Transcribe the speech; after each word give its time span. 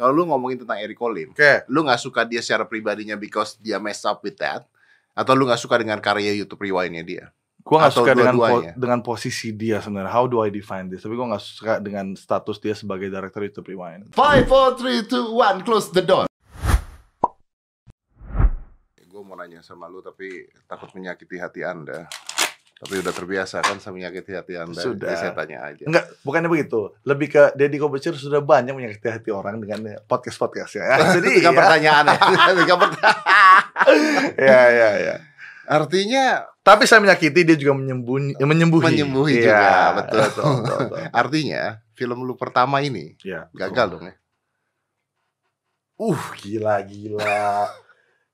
Kalau 0.00 0.16
lu 0.16 0.24
ngomongin 0.32 0.64
tentang 0.64 0.80
Eric 0.80 0.96
Colin, 0.96 1.36
Oke. 1.36 1.68
lu 1.68 1.84
nggak 1.84 2.00
suka 2.00 2.24
dia 2.24 2.40
secara 2.40 2.64
pribadinya 2.64 3.20
because 3.20 3.60
dia 3.60 3.76
mess 3.76 4.00
up 4.08 4.24
with 4.24 4.40
that, 4.40 4.64
atau 5.12 5.36
lu 5.36 5.44
nggak 5.44 5.60
suka 5.60 5.76
dengan 5.76 6.00
karya 6.00 6.32
YouTube 6.32 6.64
Rewind-nya 6.64 7.04
dia? 7.04 7.24
Gue 7.60 7.76
nggak 7.76 7.92
suka 7.92 8.16
dengan 8.16 8.32
po- 8.40 8.64
dengan 8.64 9.04
posisi 9.04 9.52
dia 9.52 9.84
sebenarnya. 9.84 10.08
How 10.08 10.24
do 10.24 10.40
I 10.40 10.48
define 10.48 10.88
this? 10.88 11.04
Tapi 11.04 11.12
gue 11.12 11.26
nggak 11.28 11.44
suka 11.44 11.84
dengan 11.84 12.16
status 12.16 12.56
dia 12.56 12.72
sebagai 12.72 13.12
director 13.12 13.44
YouTube 13.44 13.68
Rewind. 13.76 14.16
Five, 14.16 14.48
four, 14.48 14.80
three, 14.80 15.04
two, 15.04 15.36
one, 15.36 15.60
close 15.60 15.92
the 15.92 16.00
door. 16.00 16.24
Gue 19.04 19.20
mau 19.20 19.36
nanya 19.36 19.60
sama 19.60 19.84
lu 19.92 20.00
tapi 20.00 20.48
takut 20.64 20.88
menyakiti 20.96 21.36
hati 21.36 21.60
anda. 21.60 22.08
Tapi 22.80 22.96
udah 22.96 23.12
terbiasa 23.12 23.60
kan 23.60 23.76
sama 23.76 24.00
menyakiti 24.00 24.32
hati 24.32 24.56
anda. 24.56 24.80
Sudah. 24.80 25.12
Jadi 25.12 25.20
saya 25.20 25.36
tanya 25.36 25.68
aja. 25.68 25.84
Enggak, 25.84 26.16
bukannya 26.24 26.48
begitu. 26.48 26.96
Lebih 27.04 27.28
ke 27.28 27.42
Deddy 27.52 27.76
Kobusier 27.76 28.16
sudah 28.16 28.40
banyak 28.40 28.72
menyakiti 28.72 29.04
hati 29.04 29.28
orang 29.28 29.60
dengan 29.60 30.00
podcast-podcastnya. 30.08 30.84
Ya, 30.88 30.96
jadi 31.20 31.44
ya. 31.44 31.52
pertanyaan 31.60 32.04
ya. 32.08 32.16
Kan 32.16 32.78
pertanyaan. 32.80 33.62
ya, 34.40 34.62
ya, 34.72 34.90
ya. 34.96 35.14
Artinya 35.68 36.48
Tapi 36.60 36.84
saya 36.88 37.04
menyakiti 37.04 37.44
dia 37.44 37.56
juga 37.56 37.76
menyembunyi, 37.76 38.36
menyembuhi. 38.40 38.84
Menyembuhi 38.84 39.34
Iya, 39.40 39.48
juga, 39.48 39.68
betul. 39.96 40.18
betul, 40.20 40.44
betul, 40.60 40.78
betul. 40.88 40.98
artinya 41.12 41.62
film 41.96 42.18
lu 42.24 42.34
pertama 42.36 42.76
ini 42.84 43.16
betul. 43.16 43.44
gagal 43.56 43.86
dong 43.92 44.04
ya. 44.08 44.14
Uh, 46.00 46.20
gila, 46.40 46.80
gila. 46.84 47.68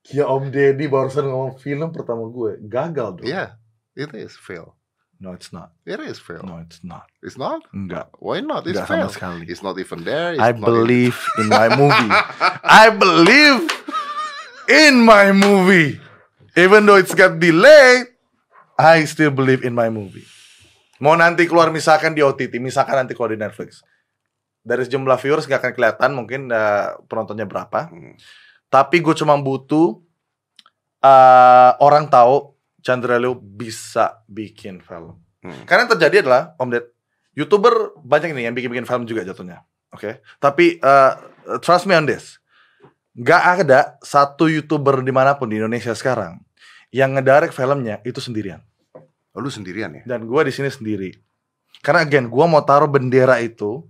Gila 0.07 0.25
Om 0.31 0.45
Deddy 0.55 0.87
barusan 0.87 1.27
ngomong 1.27 1.59
film 1.59 1.91
pertama 1.91 2.27
gue. 2.31 2.63
Gagal 2.63 3.09
dong. 3.19 3.27
Iya, 3.27 3.59
it 3.97 4.13
is 4.15 4.37
fail. 4.37 4.77
No, 5.17 5.33
it's 5.33 5.49
not. 5.49 5.73
It 5.89 5.97
is 6.05 6.21
fail. 6.21 6.45
No, 6.45 6.61
it's 6.61 6.85
not. 6.85 7.09
It's 7.25 7.41
not? 7.41 7.65
Enggak. 7.73 8.13
Why 8.21 8.45
not? 8.45 8.69
It's 8.69 8.77
Enggak 8.77 8.89
fail. 8.89 9.09
sama 9.09 9.17
sekali. 9.17 9.43
It's 9.49 9.65
not 9.65 9.81
even 9.81 10.05
there. 10.05 10.37
It's 10.37 10.45
I 10.45 10.53
not 10.53 10.69
believe 10.69 11.17
in 11.41 11.49
my 11.49 11.73
movie. 11.73 12.13
I 12.61 12.93
believe 12.93 13.65
in 14.69 15.01
my 15.01 15.33
movie. 15.33 15.97
Even 16.53 16.85
though 16.85 17.01
it's 17.01 17.17
got 17.17 17.41
delayed, 17.41 18.13
I 18.77 19.09
still 19.09 19.33
believe 19.33 19.65
in 19.65 19.73
my 19.73 19.89
movie. 19.89 20.29
Mau 21.01 21.17
nanti 21.17 21.49
keluar 21.49 21.73
misalkan 21.73 22.13
di 22.13 22.21
OTT, 22.21 22.61
misalkan 22.61 22.97
nanti 23.01 23.17
keluar 23.17 23.33
di 23.33 23.41
Netflix. 23.41 23.81
Dari 24.61 24.85
jumlah 24.85 25.17
viewers 25.17 25.49
nggak 25.49 25.61
akan 25.65 25.73
kelihatan 25.73 26.11
mungkin 26.13 26.53
eh, 26.53 26.93
penontonnya 27.09 27.49
berapa. 27.49 27.89
Hmm. 27.89 28.17
Tapi 28.69 29.01
gue 29.01 29.17
cuma 29.17 29.37
butuh 29.41 29.97
eh, 31.01 31.73
orang 31.81 32.09
tahu 32.09 32.56
Chandra 32.87 33.19
Leo 33.19 33.35
bisa 33.35 34.23
bikin 34.31 34.79
film. 34.79 35.19
Hmm. 35.43 35.67
Karena 35.67 35.91
yang 35.91 35.93
terjadi 35.99 36.17
adalah 36.23 36.55
Om 36.55 36.71
Ded, 36.71 36.87
youtuber 37.35 37.99
banyak 37.99 38.31
nih 38.31 38.47
yang 38.47 38.55
bikin-bikin 38.55 38.87
film 38.87 39.03
juga 39.03 39.27
jatuhnya. 39.27 39.67
Oke, 39.91 40.23
tapi 40.39 40.79
eh, 40.79 41.13
trust 41.59 41.91
me 41.91 41.99
on 41.99 42.07
this, 42.07 42.39
nggak 43.19 43.43
ada 43.67 43.99
satu 44.07 44.47
youtuber 44.47 45.03
di 45.03 45.11
mana 45.11 45.35
pun 45.35 45.51
di 45.51 45.59
Indonesia 45.59 45.91
sekarang 45.99 46.39
yang 46.95 47.19
ngedirect 47.19 47.51
filmnya 47.51 47.99
itu 48.07 48.23
sendirian. 48.23 48.63
Oh, 49.35 49.43
lu 49.43 49.51
sendirian 49.51 49.91
ya? 49.91 50.03
Dan 50.07 50.25
gue 50.25 50.41
di 50.47 50.53
sini 50.55 50.71
sendiri. 50.71 51.11
Karena 51.85 52.07
again, 52.07 52.31
gue 52.31 52.45
mau 52.49 52.63
taruh 52.65 52.89
bendera 52.89 53.37
itu 53.43 53.85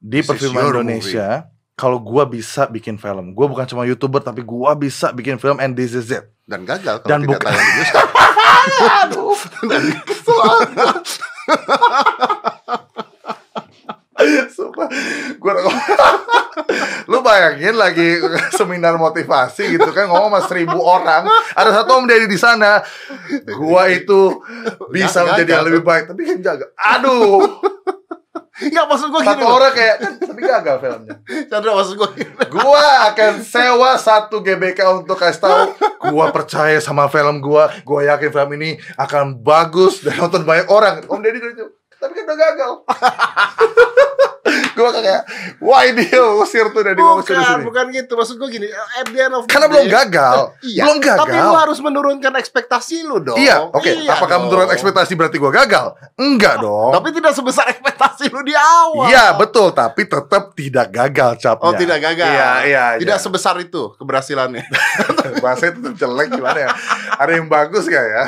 di 0.00 0.22
This 0.22 0.28
perfilman 0.30 0.70
Indonesia. 0.72 1.50
Kalau 1.76 2.00
gue 2.00 2.24
bisa 2.32 2.64
bikin 2.72 2.96
film, 2.96 3.36
gue 3.36 3.46
bukan 3.52 3.68
cuma 3.68 3.84
youtuber 3.84 4.24
tapi 4.24 4.40
gue 4.40 4.70
bisa 4.80 5.12
bikin 5.12 5.36
film 5.36 5.60
and 5.60 5.76
this 5.76 5.92
is 5.92 6.08
it. 6.08 6.24
Dan 6.48 6.64
gagal 6.64 7.04
kalau 7.04 7.10
Dan 7.12 7.28
tidak 7.28 7.44
bukan- 7.44 7.52
tayang 7.52 7.66
di 7.68 7.74
bioskop. 7.76 8.08
Aduh, 9.06 9.36
kesel. 10.04 10.56
Sumpah, 14.50 14.88
gua 15.38 15.52
lu 17.06 17.20
bayangin 17.22 17.76
lagi 17.76 18.18
seminar 18.56 18.96
motivasi 18.98 19.76
gitu 19.76 19.92
kan 19.92 20.08
ngomong 20.10 20.32
sama 20.34 20.40
seribu 20.48 20.80
orang, 20.82 21.28
ada 21.54 21.70
satu 21.70 22.00
om 22.00 22.08
deddy 22.08 22.26
di 22.26 22.40
sana, 22.40 22.82
gua 23.54 23.86
itu 23.92 24.40
bisa 24.90 25.22
Gagal 25.22 25.26
menjadi 25.30 25.50
yang 25.52 25.66
lebih 25.68 25.82
baik, 25.86 26.10
tapi 26.10 26.26
kan 26.26 26.38
jaga. 26.42 26.66
Aduh, 26.96 27.60
Enggak 28.56 28.84
maksud 28.88 29.12
gua 29.12 29.20
gini 29.20 29.30
satu 29.36 29.44
loh. 29.44 29.56
orang 29.60 29.72
kayak 29.76 29.96
kan, 30.00 30.12
tapi 30.16 30.40
gagal 30.40 30.76
filmnya. 30.80 31.14
Chandra 31.44 31.76
maksud 31.76 31.94
gua 32.00 32.08
gini. 32.16 32.32
Gua 32.48 32.84
akan 33.12 33.32
sewa 33.44 33.90
satu 34.00 34.40
GBK 34.40 34.80
untuk 34.96 35.20
kasih 35.20 35.44
tahu, 35.44 35.76
gua 36.08 36.32
percaya 36.32 36.80
sama 36.80 37.04
film 37.12 37.44
gua, 37.44 37.68
gua 37.84 38.00
yakin 38.08 38.32
film 38.32 38.50
ini 38.56 38.80
akan 38.96 39.44
bagus 39.44 40.00
dan 40.00 40.16
nonton 40.16 40.48
banyak 40.48 40.72
orang. 40.72 41.04
Om 41.04 41.20
deddy 41.20 41.36
gitu, 41.52 41.68
tapi 42.00 42.16
kan 42.16 42.24
udah 42.24 42.38
gagal. 42.40 42.72
Gua 44.72 44.90
kayak, 44.92 45.22
why 45.58 45.90
dia 45.90 46.20
usir 46.36 46.66
tuh 46.70 46.82
dari 46.82 46.96
Bukan, 46.96 47.26
sini. 47.26 47.64
bukan 47.64 47.84
gitu. 47.90 48.12
Maksud 48.14 48.36
gua 48.36 48.48
gini, 48.48 48.68
at 48.70 49.06
the 49.06 49.20
end 49.20 49.34
of 49.34 49.44
Karena 49.46 49.66
belum 49.66 49.86
day- 49.86 49.94
gagal. 50.04 50.36
Iya. 50.62 50.82
Belum 50.86 50.98
gagal. 50.98 51.24
Tapi 51.26 51.36
lu 51.36 51.52
harus 51.54 51.78
menurunkan 51.80 52.32
ekspektasi 52.36 52.96
lu 53.02 53.18
dong. 53.20 53.38
Iya, 53.38 53.66
oke. 53.70 53.86
Iya 53.86 54.14
Apakah 54.14 54.36
dong. 54.38 54.44
menurut 54.48 54.68
ekspektasi 54.70 55.12
berarti 55.14 55.36
gua 55.36 55.52
gagal? 55.52 55.86
Enggak 56.16 56.60
dong. 56.60 56.92
Tapi 56.94 57.08
tidak 57.12 57.32
sebesar 57.34 57.70
ekspektasi 57.70 58.24
lu 58.28 58.40
di 58.42 58.54
awal. 58.54 59.08
Iya, 59.08 59.34
betul, 59.34 59.70
tapi 59.70 60.06
tetap 60.06 60.54
tidak 60.54 60.86
gagal 60.88 61.30
capnya. 61.36 61.66
Oh, 61.66 61.72
tidak 61.74 61.98
gagal. 62.00 62.26
Iya, 62.28 62.50
iya. 62.64 62.84
Tidak 62.98 63.16
iya. 63.16 63.22
sebesar 63.22 63.54
itu 63.58 63.92
keberhasilannya. 63.96 64.64
bahasa 65.44 65.68
itu 65.70 65.92
jelek 65.92 66.32
gimana 66.32 66.58
ya? 66.58 66.70
Ada 67.16 67.32
yang 67.36 67.46
bagus 67.46 67.86
gak 67.86 68.02
ya? 68.02 68.24